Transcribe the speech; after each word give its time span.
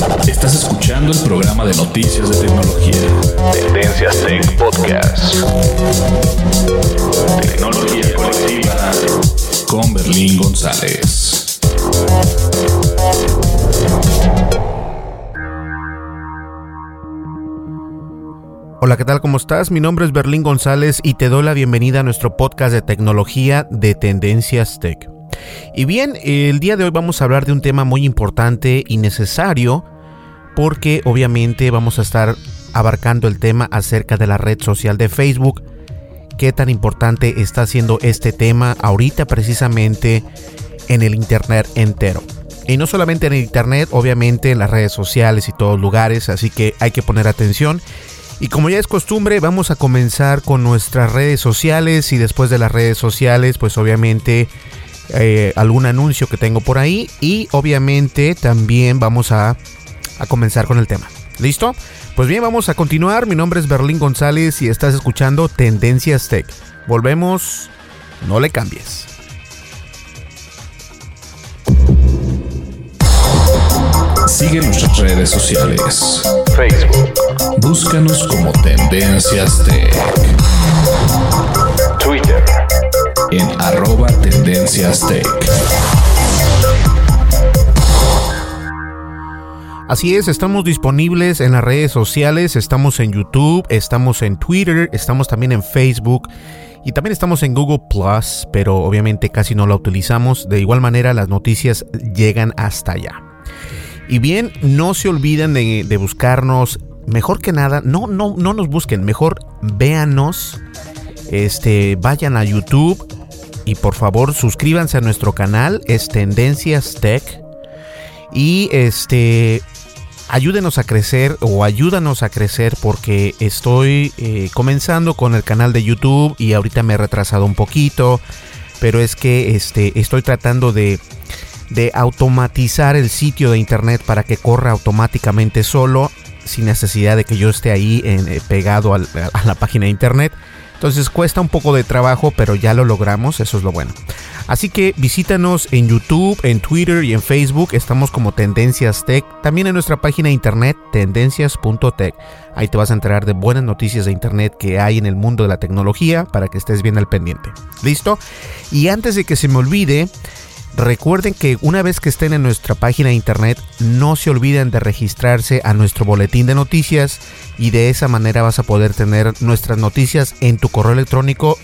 Estás 0.00 0.54
escuchando 0.54 1.12
el 1.12 1.18
programa 1.18 1.66
de 1.66 1.74
noticias 1.74 2.30
de 2.30 2.46
tecnología. 2.46 2.94
Tendencias 3.52 4.16
Tech 4.24 4.56
Podcast. 4.56 5.34
Tecnología 7.42 8.14
colectiva 8.16 8.92
con 9.68 9.92
Berlín 9.92 10.38
González. 10.38 11.60
Hola, 18.80 18.96
¿qué 18.96 19.04
tal? 19.04 19.20
¿Cómo 19.20 19.36
estás? 19.36 19.70
Mi 19.70 19.80
nombre 19.80 20.06
es 20.06 20.12
Berlín 20.12 20.42
González 20.42 21.00
y 21.02 21.14
te 21.14 21.28
doy 21.28 21.42
la 21.42 21.52
bienvenida 21.52 22.00
a 22.00 22.02
nuestro 22.02 22.38
podcast 22.38 22.72
de 22.72 22.80
tecnología 22.80 23.68
de 23.70 23.94
Tendencias 23.94 24.80
Tech. 24.80 25.09
Y 25.74 25.84
bien, 25.84 26.16
el 26.22 26.60
día 26.60 26.76
de 26.76 26.84
hoy 26.84 26.90
vamos 26.90 27.20
a 27.20 27.24
hablar 27.24 27.46
de 27.46 27.52
un 27.52 27.60
tema 27.60 27.84
muy 27.84 28.04
importante 28.04 28.84
y 28.86 28.96
necesario 28.96 29.84
porque 30.56 31.00
obviamente 31.04 31.70
vamos 31.70 31.98
a 31.98 32.02
estar 32.02 32.36
abarcando 32.72 33.28
el 33.28 33.38
tema 33.38 33.68
acerca 33.70 34.16
de 34.16 34.26
la 34.26 34.38
red 34.38 34.60
social 34.60 34.98
de 34.98 35.08
Facebook. 35.08 35.62
¿Qué 36.38 36.52
tan 36.52 36.68
importante 36.70 37.40
está 37.40 37.66
siendo 37.66 37.98
este 38.02 38.32
tema 38.32 38.76
ahorita 38.80 39.26
precisamente 39.26 40.24
en 40.88 41.02
el 41.02 41.14
Internet 41.14 41.68
entero? 41.74 42.22
Y 42.66 42.76
no 42.76 42.86
solamente 42.86 43.26
en 43.26 43.34
el 43.34 43.42
Internet, 43.42 43.88
obviamente 43.92 44.50
en 44.50 44.58
las 44.58 44.70
redes 44.70 44.92
sociales 44.92 45.48
y 45.48 45.52
todos 45.52 45.78
lugares, 45.78 46.28
así 46.28 46.50
que 46.50 46.74
hay 46.78 46.90
que 46.90 47.02
poner 47.02 47.26
atención. 47.26 47.80
Y 48.38 48.48
como 48.48 48.70
ya 48.70 48.78
es 48.78 48.86
costumbre, 48.86 49.38
vamos 49.40 49.70
a 49.70 49.76
comenzar 49.76 50.40
con 50.40 50.62
nuestras 50.62 51.12
redes 51.12 51.40
sociales 51.40 52.12
y 52.12 52.16
después 52.16 52.48
de 52.48 52.58
las 52.58 52.72
redes 52.72 52.96
sociales, 52.96 53.58
pues 53.58 53.76
obviamente 53.76 54.48
eh, 55.14 55.52
algún 55.56 55.86
anuncio 55.86 56.26
que 56.26 56.36
tengo 56.36 56.60
por 56.60 56.78
ahí 56.78 57.10
y 57.20 57.48
obviamente 57.52 58.34
también 58.34 59.00
vamos 59.00 59.32
a, 59.32 59.56
a 60.18 60.26
comenzar 60.26 60.66
con 60.66 60.78
el 60.78 60.86
tema. 60.86 61.08
¿Listo? 61.38 61.74
Pues 62.16 62.28
bien, 62.28 62.42
vamos 62.42 62.68
a 62.68 62.74
continuar. 62.74 63.26
Mi 63.26 63.34
nombre 63.34 63.60
es 63.60 63.68
Berlín 63.68 63.98
González 63.98 64.60
y 64.62 64.68
estás 64.68 64.94
escuchando 64.94 65.48
Tendencias 65.48 66.28
Tech. 66.28 66.46
Volvemos, 66.86 67.70
no 68.28 68.40
le 68.40 68.50
cambies. 68.50 69.06
Sigue 74.26 74.60
nuestras 74.60 74.98
redes 74.98 75.30
sociales. 75.30 76.22
Facebook. 76.56 77.12
Búscanos 77.58 78.26
como 78.28 78.52
Tendencias 78.52 79.64
Tech. 79.64 80.59
En 83.32 83.48
arroba 83.60 84.08
Tendencias 84.08 85.06
Tech. 85.06 85.24
Así 89.88 90.16
es, 90.16 90.26
estamos 90.26 90.64
disponibles 90.64 91.40
en 91.40 91.52
las 91.52 91.62
redes 91.62 91.92
sociales, 91.92 92.56
estamos 92.56 92.98
en 92.98 93.12
YouTube, 93.12 93.64
estamos 93.68 94.22
en 94.22 94.36
Twitter, 94.36 94.90
estamos 94.92 95.28
también 95.28 95.52
en 95.52 95.62
Facebook 95.62 96.28
y 96.84 96.90
también 96.90 97.12
estamos 97.12 97.44
en 97.44 97.54
Google 97.54 97.80
Plus, 97.88 98.48
pero 98.52 98.78
obviamente 98.78 99.30
casi 99.30 99.54
no 99.54 99.68
la 99.68 99.76
utilizamos. 99.76 100.48
De 100.48 100.58
igual 100.58 100.80
manera, 100.80 101.14
las 101.14 101.28
noticias 101.28 101.86
llegan 102.14 102.52
hasta 102.56 102.92
allá. 102.92 103.22
Y 104.08 104.18
bien, 104.18 104.52
no 104.60 104.92
se 104.92 105.08
olviden 105.08 105.54
de, 105.54 105.84
de 105.86 105.96
buscarnos. 105.96 106.80
Mejor 107.06 107.40
que 107.40 107.52
nada, 107.52 107.80
no, 107.84 108.08
no, 108.08 108.34
no 108.36 108.54
nos 108.54 108.68
busquen, 108.68 109.04
mejor 109.04 109.38
véanos. 109.62 110.60
Este, 111.30 111.96
vayan 112.00 112.36
a 112.36 112.42
YouTube 112.42 113.19
y 113.70 113.76
por 113.76 113.94
favor 113.94 114.34
suscríbanse 114.34 114.98
a 114.98 115.00
nuestro 115.00 115.32
canal, 115.32 115.80
es 115.86 116.08
Tendencias 116.08 116.96
Tech. 117.00 117.22
Y 118.32 118.68
este, 118.72 119.62
ayúdenos 120.28 120.78
a 120.78 120.84
crecer 120.84 121.36
o 121.40 121.62
ayúdanos 121.62 122.24
a 122.24 122.30
crecer 122.30 122.74
porque 122.82 123.36
estoy 123.38 124.12
eh, 124.18 124.50
comenzando 124.52 125.14
con 125.14 125.36
el 125.36 125.44
canal 125.44 125.72
de 125.72 125.84
YouTube 125.84 126.34
y 126.36 126.52
ahorita 126.54 126.82
me 126.82 126.94
he 126.94 126.96
retrasado 126.96 127.44
un 127.44 127.54
poquito. 127.54 128.20
Pero 128.80 129.00
es 129.00 129.14
que 129.14 129.54
este, 129.54 129.98
estoy 129.98 130.22
tratando 130.22 130.72
de 130.72 130.98
de 131.68 131.92
automatizar 131.94 132.96
el 132.96 133.08
sitio 133.08 133.52
de 133.52 133.58
internet 133.58 134.02
para 134.04 134.24
que 134.24 134.36
corra 134.36 134.72
automáticamente 134.72 135.62
solo 135.62 136.10
sin 136.44 136.64
necesidad 136.64 137.16
de 137.16 137.24
que 137.24 137.36
yo 137.36 137.48
esté 137.48 137.70
ahí 137.70 138.02
eh, 138.04 138.40
pegado 138.48 138.92
a 138.92 138.98
la 139.44 139.54
página 139.54 139.84
de 139.84 139.90
internet. 139.90 140.32
Entonces 140.80 141.10
cuesta 141.10 141.42
un 141.42 141.50
poco 141.50 141.74
de 141.74 141.84
trabajo, 141.84 142.32
pero 142.34 142.54
ya 142.54 142.72
lo 142.72 142.86
logramos, 142.86 143.38
eso 143.40 143.58
es 143.58 143.62
lo 143.62 143.70
bueno. 143.70 143.92
Así 144.46 144.70
que 144.70 144.94
visítanos 144.96 145.68
en 145.72 145.88
YouTube, 145.88 146.40
en 146.42 146.60
Twitter 146.60 147.04
y 147.04 147.12
en 147.12 147.20
Facebook, 147.20 147.74
estamos 147.74 148.10
como 148.10 148.32
Tendencias 148.32 149.04
Tech, 149.04 149.22
también 149.42 149.66
en 149.66 149.74
nuestra 149.74 150.00
página 150.00 150.28
de 150.28 150.32
internet 150.32 150.78
tendencias.tech. 150.90 152.14
Ahí 152.54 152.68
te 152.68 152.78
vas 152.78 152.90
a 152.90 152.94
enterar 152.94 153.26
de 153.26 153.34
buenas 153.34 153.62
noticias 153.62 154.06
de 154.06 154.12
internet 154.12 154.54
que 154.58 154.80
hay 154.80 154.96
en 154.96 155.04
el 155.04 155.16
mundo 155.16 155.44
de 155.44 155.50
la 155.50 155.60
tecnología 155.60 156.24
para 156.24 156.48
que 156.48 156.56
estés 156.56 156.80
bien 156.80 156.96
al 156.96 157.10
pendiente. 157.10 157.50
¿Listo? 157.82 158.18
Y 158.72 158.88
antes 158.88 159.16
de 159.16 159.24
que 159.24 159.36
se 159.36 159.48
me 159.48 159.58
olvide, 159.58 160.08
Recuerden 160.76 161.34
que 161.34 161.58
una 161.60 161.82
vez 161.82 162.00
que 162.00 162.08
estén 162.08 162.32
en 162.32 162.42
nuestra 162.42 162.74
página 162.74 163.08
de 163.08 163.14
internet, 163.14 163.58
no 163.80 164.16
se 164.16 164.30
olviden 164.30 164.70
de 164.70 164.80
registrarse 164.80 165.60
a 165.64 165.74
nuestro 165.74 166.04
boletín 166.04 166.46
de 166.46 166.54
noticias 166.54 167.20
y 167.58 167.70
de 167.70 167.90
esa 167.90 168.08
manera 168.08 168.42
vas 168.42 168.58
a 168.58 168.62
poder 168.62 168.94
tener 168.94 169.34
nuestras 169.42 169.78
noticias 169.78 170.34
en 170.40 170.58
tu 170.58 170.68
correo 170.68 170.92
electrónico 170.92 171.58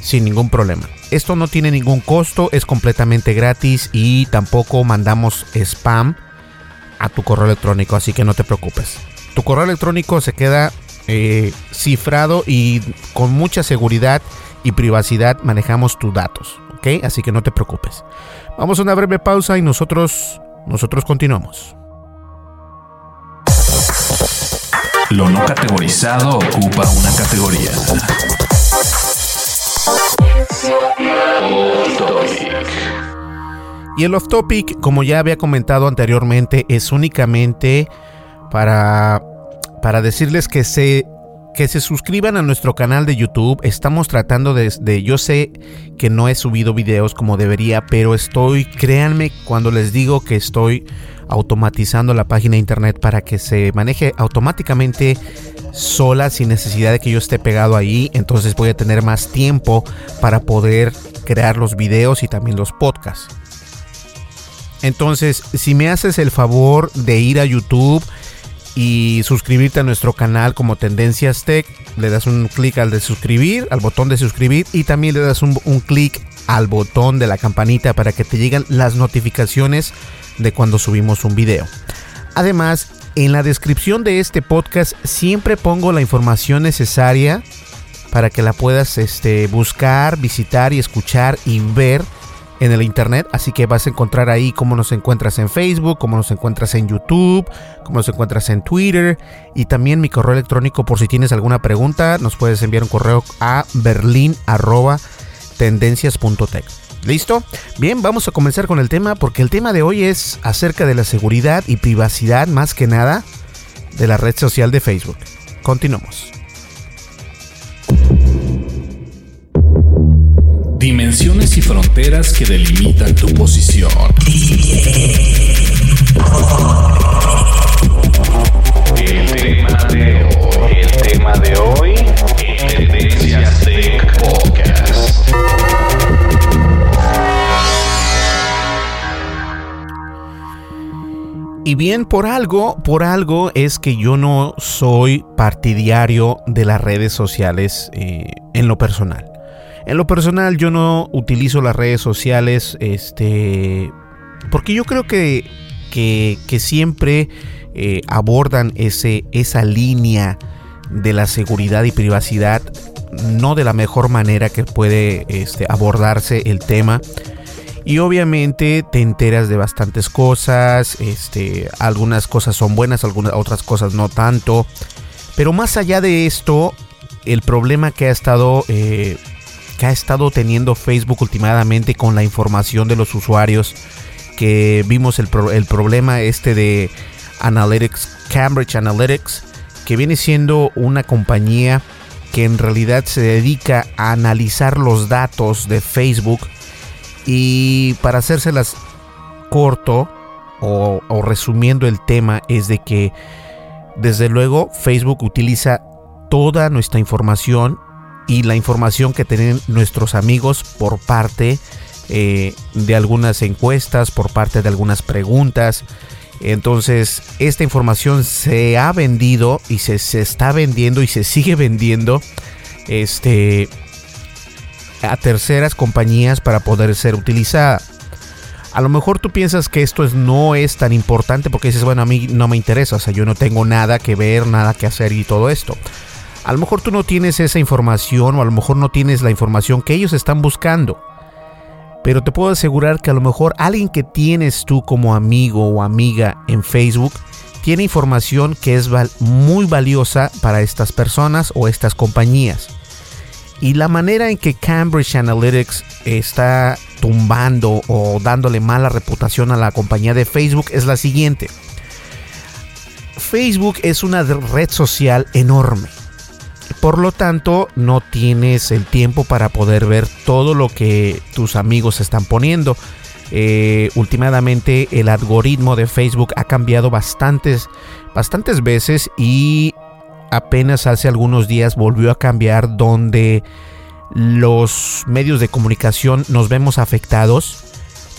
sin 0.00 0.24
ningún 0.24 0.50
problema. 0.50 0.88
Esto 1.10 1.36
no 1.36 1.48
tiene 1.48 1.70
ningún 1.70 2.00
costo, 2.00 2.50
es 2.52 2.66
completamente 2.66 3.34
gratis 3.34 3.88
y 3.92 4.26
tampoco 4.26 4.84
mandamos 4.84 5.46
spam 5.54 6.16
a 6.98 7.08
tu 7.08 7.22
correo 7.22 7.46
electrónico, 7.46 7.96
así 7.96 8.12
que 8.12 8.24
no 8.24 8.34
te 8.34 8.44
preocupes. 8.44 8.98
tu 9.34 9.42
correo 9.42 9.64
electrónico 9.64 10.20
se 10.20 10.34
queda 10.34 10.72
eh, 11.08 11.52
cifrado 11.72 12.44
y 12.46 12.80
con 13.12 13.32
mucha 13.32 13.62
seguridad 13.62 14.22
y 14.62 14.72
privacidad 14.72 15.42
manejamos 15.42 15.98
tus 15.98 16.14
datos, 16.14 16.60
¿ok? 16.82 17.04
Así 17.04 17.22
que 17.22 17.30
no 17.30 17.42
te 17.42 17.52
preocupes. 17.52 18.04
Vamos 18.58 18.78
a 18.78 18.82
una 18.82 18.94
breve 18.94 19.18
pausa 19.18 19.56
y 19.56 19.62
nosotros, 19.62 20.40
nosotros 20.66 21.04
continuamos. 21.04 21.76
Lo 25.10 25.28
no 25.28 25.44
categorizado 25.44 26.38
ocupa 26.38 26.88
una 26.90 27.14
categoría. 27.16 27.70
Y 33.98 34.04
el 34.04 34.14
off 34.14 34.26
topic, 34.26 34.80
como 34.80 35.02
ya 35.02 35.18
había 35.18 35.36
comentado 35.36 35.86
anteriormente, 35.86 36.64
es 36.68 36.92
únicamente 36.92 37.88
para, 38.50 39.22
para 39.82 40.00
decirles 40.00 40.48
que 40.48 40.64
se, 40.64 41.06
que 41.54 41.68
se 41.68 41.80
suscriban 41.80 42.36
a 42.36 42.42
nuestro 42.42 42.74
canal 42.74 43.06
de 43.06 43.16
YouTube. 43.16 43.60
Estamos 43.62 44.08
tratando 44.08 44.54
de, 44.54 45.02
yo 45.02 45.18
sé 45.18 45.52
que 45.98 46.10
no 46.10 46.28
he 46.28 46.34
subido 46.34 46.74
videos 46.74 47.14
como 47.14 47.36
debería, 47.36 47.86
pero 47.86 48.14
estoy, 48.14 48.64
créanme 48.64 49.30
cuando 49.44 49.70
les 49.70 49.92
digo 49.92 50.20
que 50.20 50.36
estoy 50.36 50.84
automatizando 51.28 52.14
la 52.14 52.24
página 52.24 52.52
de 52.52 52.58
internet 52.58 52.98
para 53.00 53.22
que 53.22 53.38
se 53.38 53.72
maneje 53.72 54.12
automáticamente 54.16 55.16
sola 55.72 56.30
sin 56.30 56.48
necesidad 56.48 56.92
de 56.92 57.00
que 57.00 57.10
yo 57.10 57.18
esté 57.18 57.38
pegado 57.38 57.76
ahí. 57.76 58.10
Entonces 58.14 58.54
voy 58.54 58.70
a 58.70 58.74
tener 58.74 59.02
más 59.02 59.28
tiempo 59.28 59.84
para 60.20 60.40
poder 60.40 60.92
crear 61.24 61.56
los 61.56 61.76
videos 61.76 62.22
y 62.22 62.28
también 62.28 62.56
los 62.56 62.72
podcasts. 62.72 63.28
Entonces, 64.82 65.42
si 65.54 65.76
me 65.76 65.88
haces 65.88 66.18
el 66.18 66.32
favor 66.32 66.90
de 66.92 67.20
ir 67.20 67.38
a 67.38 67.44
YouTube 67.44 68.02
y 68.74 69.22
suscribirte 69.24 69.80
a 69.80 69.82
nuestro 69.82 70.12
canal 70.12 70.54
como 70.54 70.76
Tendencias 70.76 71.44
Tech, 71.44 71.66
le 71.96 72.10
das 72.10 72.26
un 72.26 72.48
clic 72.48 72.78
al 72.78 72.90
de 72.90 73.00
suscribir, 73.00 73.68
al 73.70 73.80
botón 73.80 74.08
de 74.08 74.16
suscribir 74.16 74.66
y 74.72 74.84
también 74.84 75.14
le 75.14 75.20
das 75.20 75.42
un, 75.42 75.54
clic 75.80 76.20
al 76.46 76.66
botón 76.66 77.18
de 77.18 77.26
la 77.26 77.38
campanita 77.38 77.92
para 77.92 78.12
que 78.12 78.24
te 78.24 78.38
lleguen 78.38 78.64
las 78.68 78.94
notificaciones 78.94 79.92
de 80.38 80.52
cuando 80.52 80.78
subimos 80.78 81.24
un 81.24 81.34
video. 81.34 81.66
Además, 82.34 82.88
en 83.14 83.32
la 83.32 83.42
descripción 83.42 84.04
de 84.04 84.20
este 84.20 84.40
podcast 84.40 84.94
siempre 85.04 85.58
pongo 85.58 85.92
la 85.92 86.00
información 86.00 86.62
necesaria 86.62 87.42
para 88.10 88.30
que 88.30 88.42
la 88.42 88.52
puedas 88.52 88.96
este, 88.96 89.46
buscar, 89.48 90.16
visitar 90.16 90.72
y 90.72 90.78
escuchar 90.78 91.38
y 91.44 91.60
ver 91.60 92.02
en 92.62 92.72
el 92.72 92.82
internet, 92.82 93.26
así 93.32 93.50
que 93.50 93.66
vas 93.66 93.88
a 93.88 93.90
encontrar 93.90 94.30
ahí 94.30 94.52
cómo 94.52 94.76
nos 94.76 94.92
encuentras 94.92 95.40
en 95.40 95.48
Facebook, 95.48 95.98
cómo 95.98 96.16
nos 96.16 96.30
encuentras 96.30 96.76
en 96.76 96.86
YouTube, 96.86 97.50
cómo 97.84 97.98
nos 97.98 98.08
encuentras 98.08 98.48
en 98.50 98.62
Twitter 98.62 99.18
y 99.56 99.64
también 99.64 100.00
mi 100.00 100.08
correo 100.08 100.34
electrónico 100.34 100.84
por 100.84 101.00
si 101.00 101.08
tienes 101.08 101.32
alguna 101.32 101.60
pregunta, 101.60 102.18
nos 102.18 102.36
puedes 102.36 102.62
enviar 102.62 102.84
un 102.84 102.88
correo 102.88 103.24
a 103.40 103.64
berlin@tendencias.tech. 103.74 106.64
¿Listo? 107.04 107.42
Bien, 107.78 108.00
vamos 108.00 108.28
a 108.28 108.30
comenzar 108.30 108.68
con 108.68 108.78
el 108.78 108.88
tema 108.88 109.16
porque 109.16 109.42
el 109.42 109.50
tema 109.50 109.72
de 109.72 109.82
hoy 109.82 110.04
es 110.04 110.38
acerca 110.44 110.86
de 110.86 110.94
la 110.94 111.02
seguridad 111.02 111.64
y 111.66 111.78
privacidad 111.78 112.46
más 112.46 112.74
que 112.74 112.86
nada 112.86 113.24
de 113.98 114.06
la 114.06 114.18
red 114.18 114.36
social 114.36 114.70
de 114.70 114.78
Facebook. 114.78 115.16
Continuamos. 115.64 116.30
Dimensiones 120.82 121.56
y 121.56 121.62
fronteras 121.62 122.32
que 122.32 122.44
delimitan 122.44 123.14
tu 123.14 123.28
posición. 123.34 123.92
El 128.96 129.30
tema 129.30 129.84
de 129.84 130.24
hoy, 130.24 130.72
el 130.80 130.90
tema 131.02 131.32
de 131.34 131.56
hoy, 131.56 131.94
Tendencias 132.66 133.60
Tech 133.60 134.18
Podcast. 134.18 135.28
Y 141.64 141.76
bien, 141.76 142.06
por 142.06 142.26
algo, 142.26 142.82
por 142.82 143.04
algo 143.04 143.52
es 143.54 143.78
que 143.78 143.96
yo 143.96 144.16
no 144.16 144.56
soy 144.58 145.24
partidario 145.36 146.38
de 146.48 146.64
las 146.64 146.80
redes 146.80 147.12
sociales 147.12 147.88
eh, 147.92 148.32
en 148.52 148.66
lo 148.66 148.78
personal. 148.78 149.31
En 149.86 149.96
lo 149.96 150.06
personal 150.06 150.56
yo 150.56 150.70
no 150.70 151.08
utilizo 151.12 151.60
las 151.60 151.74
redes 151.74 152.00
sociales, 152.00 152.76
este, 152.80 153.90
porque 154.50 154.74
yo 154.74 154.84
creo 154.84 155.04
que, 155.04 155.48
que, 155.90 156.60
siempre 156.60 157.28
eh, 157.74 158.00
abordan 158.06 158.72
ese, 158.76 159.24
esa 159.32 159.64
línea 159.64 160.38
de 160.90 161.12
la 161.12 161.26
seguridad 161.26 161.84
y 161.84 161.92
privacidad, 161.92 162.62
no 163.12 163.54
de 163.54 163.64
la 163.64 163.72
mejor 163.72 164.08
manera 164.08 164.48
que 164.48 164.64
puede 164.64 165.26
este, 165.28 165.66
abordarse 165.68 166.42
el 166.46 166.60
tema. 166.60 167.00
Y 167.84 167.98
obviamente 167.98 168.84
te 168.92 169.00
enteras 169.00 169.48
de 169.48 169.56
bastantes 169.56 170.08
cosas, 170.08 171.00
este, 171.00 171.68
algunas 171.80 172.28
cosas 172.28 172.54
son 172.54 172.76
buenas, 172.76 173.02
algunas 173.02 173.32
otras 173.32 173.64
cosas 173.64 173.94
no 173.94 174.08
tanto. 174.08 174.66
Pero 175.34 175.52
más 175.52 175.76
allá 175.76 176.00
de 176.00 176.26
esto, 176.26 176.74
el 177.24 177.42
problema 177.42 177.90
que 177.90 178.06
ha 178.06 178.10
estado 178.10 178.64
eh, 178.68 179.16
que 179.82 179.86
ha 179.86 179.90
estado 179.90 180.30
teniendo 180.30 180.76
Facebook 180.76 181.22
últimamente 181.22 181.96
con 181.96 182.14
la 182.14 182.22
información 182.22 182.86
de 182.86 182.94
los 182.94 183.16
usuarios, 183.16 183.74
que 184.36 184.84
vimos 184.86 185.18
el, 185.18 185.26
pro, 185.26 185.50
el 185.50 185.64
problema 185.64 186.20
este 186.20 186.54
de 186.54 186.88
Analytics, 187.40 188.28
Cambridge 188.32 188.76
Analytics, 188.76 189.42
que 189.84 189.96
viene 189.96 190.14
siendo 190.14 190.70
una 190.76 191.02
compañía 191.02 191.82
que 192.32 192.44
en 192.44 192.58
realidad 192.58 193.06
se 193.06 193.22
dedica 193.22 193.84
a 193.96 194.12
analizar 194.12 194.78
los 194.78 195.08
datos 195.08 195.66
de 195.66 195.80
Facebook 195.80 196.46
y 197.26 197.94
para 197.94 198.18
hacérselas 198.18 198.76
corto 199.50 200.08
o, 200.60 201.00
resumiendo 201.24 201.88
el 201.88 201.98
tema 202.06 202.40
es 202.48 202.68
de 202.68 202.78
que 202.78 203.12
desde 203.96 204.28
luego 204.28 204.70
Facebook 204.70 205.24
utiliza 205.24 205.82
toda 206.30 206.70
nuestra 206.70 207.00
información 207.00 207.80
y 208.26 208.42
la 208.42 208.56
información 208.56 209.12
que 209.12 209.24
tienen 209.24 209.60
nuestros 209.66 210.14
amigos 210.14 210.64
por 210.64 210.98
parte 210.98 211.58
eh, 212.08 212.54
de 212.74 212.96
algunas 212.96 213.42
encuestas, 213.42 214.10
por 214.10 214.32
parte 214.32 214.62
de 214.62 214.68
algunas 214.68 215.02
preguntas. 215.02 215.84
Entonces, 216.40 217.22
esta 217.38 217.62
información 217.62 218.24
se 218.24 218.76
ha 218.76 218.92
vendido 218.92 219.60
y 219.68 219.78
se, 219.78 219.98
se 219.98 220.20
está 220.20 220.52
vendiendo 220.52 221.02
y 221.02 221.06
se 221.06 221.24
sigue 221.24 221.54
vendiendo 221.54 222.20
este, 222.88 223.68
a 225.02 225.16
terceras 225.16 225.74
compañías 225.74 226.40
para 226.40 226.60
poder 226.60 226.94
ser 226.94 227.14
utilizada. 227.14 227.80
A 228.72 228.80
lo 228.80 228.88
mejor 228.88 229.18
tú 229.18 229.30
piensas 229.30 229.68
que 229.68 229.82
esto 229.82 230.02
es, 230.02 230.14
no 230.14 230.54
es 230.54 230.76
tan 230.76 230.92
importante 230.92 231.50
porque 231.50 231.68
dices, 231.68 231.84
bueno, 231.84 232.02
a 232.02 232.06
mí 232.06 232.26
no 232.30 232.48
me 232.48 232.56
interesa, 232.56 232.96
o 232.96 232.98
sea, 232.98 233.12
yo 233.12 233.26
no 233.26 233.34
tengo 233.34 233.64
nada 233.64 233.98
que 233.98 234.14
ver, 234.14 234.46
nada 234.46 234.72
que 234.74 234.86
hacer 234.86 235.12
y 235.12 235.24
todo 235.24 235.50
esto. 235.50 235.76
A 236.44 236.52
lo 236.52 236.58
mejor 236.58 236.80
tú 236.80 236.90
no 236.90 237.04
tienes 237.04 237.38
esa 237.38 237.58
información 237.58 238.36
o 238.36 238.42
a 238.42 238.44
lo 238.44 238.50
mejor 238.50 238.76
no 238.76 238.88
tienes 238.90 239.22
la 239.22 239.30
información 239.30 239.80
que 239.80 239.94
ellos 239.94 240.12
están 240.12 240.42
buscando. 240.42 241.00
Pero 242.02 242.24
te 242.24 242.32
puedo 242.32 242.50
asegurar 242.50 243.00
que 243.00 243.10
a 243.10 243.14
lo 243.14 243.20
mejor 243.20 243.54
alguien 243.58 243.88
que 243.88 244.02
tienes 244.02 244.64
tú 244.66 244.82
como 244.82 245.14
amigo 245.14 245.68
o 245.68 245.82
amiga 245.82 246.42
en 246.48 246.64
Facebook 246.64 247.12
tiene 247.62 247.84
información 247.84 248.56
que 248.60 248.74
es 248.74 248.90
muy 249.20 249.66
valiosa 249.66 250.32
para 250.40 250.62
estas 250.62 250.90
personas 250.90 251.52
o 251.54 251.68
estas 251.68 251.94
compañías. 251.94 252.68
Y 253.60 253.74
la 253.74 253.86
manera 253.86 254.28
en 254.28 254.36
que 254.36 254.54
Cambridge 254.54 255.14
Analytics 255.14 255.84
está 256.04 256.76
tumbando 257.00 257.82
o 257.86 258.18
dándole 258.20 258.58
mala 258.58 258.88
reputación 258.88 259.52
a 259.52 259.56
la 259.56 259.70
compañía 259.70 260.14
de 260.14 260.24
Facebook 260.24 260.66
es 260.72 260.86
la 260.86 260.96
siguiente. 260.96 261.48
Facebook 263.16 263.76
es 263.84 264.02
una 264.02 264.24
red 264.24 264.68
social 264.68 265.28
enorme. 265.32 265.88
Por 266.82 266.98
lo 266.98 267.12
tanto, 267.12 267.68
no 267.76 268.00
tienes 268.00 268.72
el 268.72 268.84
tiempo 268.84 269.22
para 269.22 269.50
poder 269.50 269.86
ver 269.86 270.08
todo 270.26 270.52
lo 270.52 270.68
que 270.68 271.22
tus 271.32 271.54
amigos 271.54 272.00
están 272.00 272.24
poniendo. 272.24 272.76
Eh, 273.30 273.90
el 274.90 275.08
algoritmo 275.08 275.76
de 275.76 275.86
Facebook 275.86 276.32
ha 276.34 276.42
cambiado 276.42 276.90
bastantes, 276.90 277.68
bastantes 278.16 278.64
veces 278.64 279.12
y 279.16 279.74
apenas 280.32 280.88
hace 280.88 281.06
algunos 281.06 281.46
días 281.46 281.76
volvió 281.76 282.10
a 282.10 282.18
cambiar 282.18 282.76
donde 282.76 283.44
los 284.10 285.04
medios 285.06 285.38
de 285.38 285.46
comunicación 285.46 286.24
nos 286.28 286.48
vemos 286.48 286.78
afectados 286.78 287.62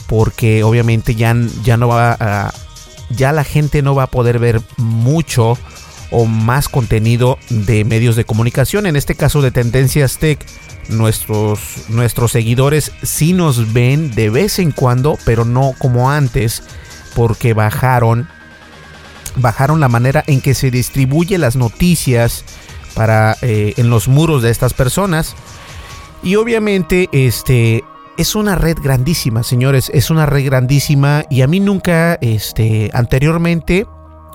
porque 0.08 0.64
obviamente 0.64 1.16
ya, 1.16 1.36
ya 1.66 1.76
no 1.76 1.90
va 1.90 2.54
ya 3.10 3.34
la 3.34 3.44
gente 3.44 3.82
no 3.82 3.94
va 3.94 4.04
a 4.04 4.08
poder 4.08 4.40
ver 4.40 4.62
mucho 4.78 5.58
o 6.14 6.26
más 6.26 6.70
contenido 6.70 7.38
de 7.50 7.84
medios 7.84 8.16
de 8.16 8.24
comunicación, 8.24 8.86
en 8.86 8.96
este 8.96 9.16
caso 9.16 9.42
de 9.42 9.52
Tendencias 9.52 10.20
Tech. 10.20 10.40
Nuestros, 10.90 11.86
nuestros 11.90 12.32
seguidores 12.32 12.92
sí 13.02 13.34
nos 13.34 13.74
ven 13.74 14.14
de 14.14 14.30
vez 14.30 14.60
en 14.60 14.72
cuando, 14.72 15.18
pero 15.26 15.44
no 15.44 15.74
como 15.78 16.12
antes, 16.12 16.64
porque 17.16 17.54
bajaron 17.54 18.28
bajaron 19.36 19.80
la 19.80 19.90
manera 19.90 20.24
en 20.28 20.42
que 20.42 20.54
se 20.54 20.70
distribuye 20.70 21.40
las 21.40 21.56
noticias 21.56 22.46
para 22.94 23.36
eh, 23.42 23.74
en 23.78 23.90
los 23.90 24.08
muros 24.08 24.44
de 24.44 24.52
estas 24.52 24.74
personas. 24.74 25.36
Y 26.22 26.36
obviamente, 26.36 27.10
este 27.12 27.84
es 28.18 28.36
una 28.36 28.56
red 28.56 28.78
grandísima, 28.82 29.44
señores, 29.44 29.90
es 29.94 30.10
una 30.10 30.26
red 30.26 30.46
grandísima 30.46 31.26
y 31.30 31.42
a 31.42 31.48
mí 31.48 31.60
nunca, 31.60 32.16
este, 32.22 32.92
anteriormente, 32.94 33.88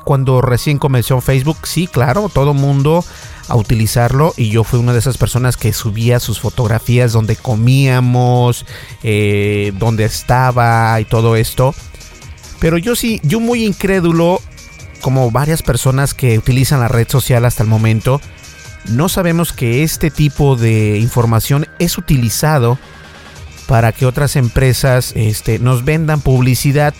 cuando 0.04 0.40
recién 0.40 0.78
comenzó 0.78 1.20
Facebook, 1.20 1.58
sí, 1.64 1.86
claro, 1.86 2.28
todo 2.28 2.54
mundo 2.54 3.04
a 3.48 3.56
utilizarlo 3.56 4.34
y 4.36 4.50
yo 4.50 4.64
fui 4.64 4.78
una 4.78 4.92
de 4.92 4.98
esas 4.98 5.16
personas 5.18 5.56
que 5.56 5.72
subía 5.72 6.20
sus 6.20 6.40
fotografías 6.40 7.12
donde 7.12 7.36
comíamos, 7.36 8.66
eh, 9.02 9.72
donde 9.78 10.04
estaba 10.04 11.00
y 11.00 11.04
todo 11.04 11.36
esto. 11.36 11.74
Pero 12.60 12.78
yo 12.78 12.96
sí, 12.96 13.20
yo 13.22 13.40
muy 13.40 13.64
incrédulo, 13.64 14.40
como 15.00 15.30
varias 15.30 15.62
personas 15.62 16.14
que 16.14 16.38
utilizan 16.38 16.80
la 16.80 16.88
red 16.88 17.08
social 17.08 17.44
hasta 17.44 17.62
el 17.62 17.68
momento, 17.68 18.20
no 18.88 19.08
sabemos 19.08 19.52
que 19.52 19.82
este 19.82 20.10
tipo 20.10 20.56
de 20.56 20.98
información 20.98 21.66
es 21.78 21.98
utilizado 21.98 22.78
para 23.66 23.92
que 23.92 24.06
otras 24.06 24.34
empresas 24.36 25.12
este, 25.14 25.58
nos 25.58 25.84
vendan 25.84 26.20
publicidad. 26.20 26.94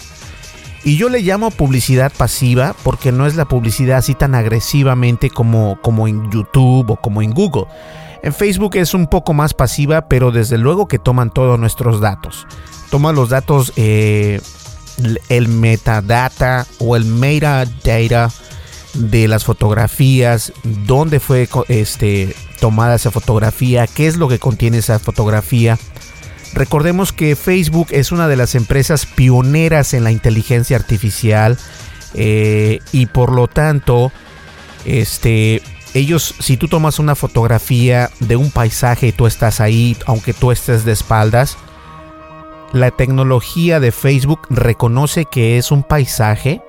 Y 0.89 0.97
yo 0.97 1.11
le 1.11 1.21
llamo 1.21 1.51
publicidad 1.51 2.11
pasiva 2.17 2.75
porque 2.83 3.13
no 3.13 3.27
es 3.27 3.37
la 3.37 3.45
publicidad 3.45 3.99
así 3.99 4.15
tan 4.15 4.35
agresivamente 4.35 5.29
como, 5.29 5.79
como 5.83 6.09
en 6.09 6.31
YouTube 6.31 6.93
o 6.93 6.97
como 6.97 7.21
en 7.21 7.33
Google. 7.33 7.67
En 8.23 8.33
Facebook 8.33 8.75
es 8.75 8.95
un 8.95 9.07
poco 9.07 9.35
más 9.35 9.53
pasiva, 9.53 10.09
pero 10.09 10.31
desde 10.31 10.57
luego 10.57 10.89
que 10.89 10.99
toman 10.99 11.29
todos 11.29 11.61
nuestros 11.61 12.01
datos. 12.01 12.47
Toman 12.91 13.15
los 13.15 13.29
datos, 13.29 13.75
eh, 13.77 14.41
el 15.29 15.49
metadata 15.49 16.67
o 16.79 16.97
el 16.97 17.05
metadata 17.05 18.31
de 18.95 19.29
las 19.29 19.45
fotografías, 19.45 20.55
dónde 20.87 21.21
fue 21.21 21.51
este, 21.69 22.35
tomada 22.61 22.95
esa 22.95 23.11
fotografía, 23.11 23.87
qué 23.87 24.07
es 24.07 24.17
lo 24.17 24.27
que 24.27 24.39
contiene 24.39 24.79
esa 24.79 24.99
fotografía. 24.99 25.79
Recordemos 26.59 27.13
que 27.13 27.37
Facebook 27.37 27.87
es 27.93 28.11
una 28.11 28.27
de 28.27 28.35
las 28.35 28.57
empresas 28.57 29.07
pioneras 29.07 29.95
en 29.95 30.03
la 30.03 30.11
inteligencia 30.11 30.77
artificial 30.77 31.57
eh, 32.15 32.81
y 32.91 33.07
por 33.07 33.31
lo 33.31 33.47
tanto, 33.47 34.11
este, 34.85 35.63
ellos, 35.95 36.35
si 36.41 36.57
tú 36.57 36.67
tomas 36.67 36.99
una 36.99 37.15
fotografía 37.15 38.11
de 38.19 38.35
un 38.35 38.51
paisaje 38.51 39.07
y 39.07 39.13
tú 39.13 39.29
estás 39.29 39.61
ahí, 39.61 39.97
aunque 40.07 40.35
tú 40.35 40.51
estés 40.51 40.85
de 40.85 40.91
espaldas, 40.91 41.57
la 42.73 42.91
tecnología 42.91 43.79
de 43.79 43.93
Facebook 43.93 44.41
reconoce 44.51 45.27
que 45.27 45.59
es 45.59 45.71
un 45.71 45.85
paisaje 45.85 46.61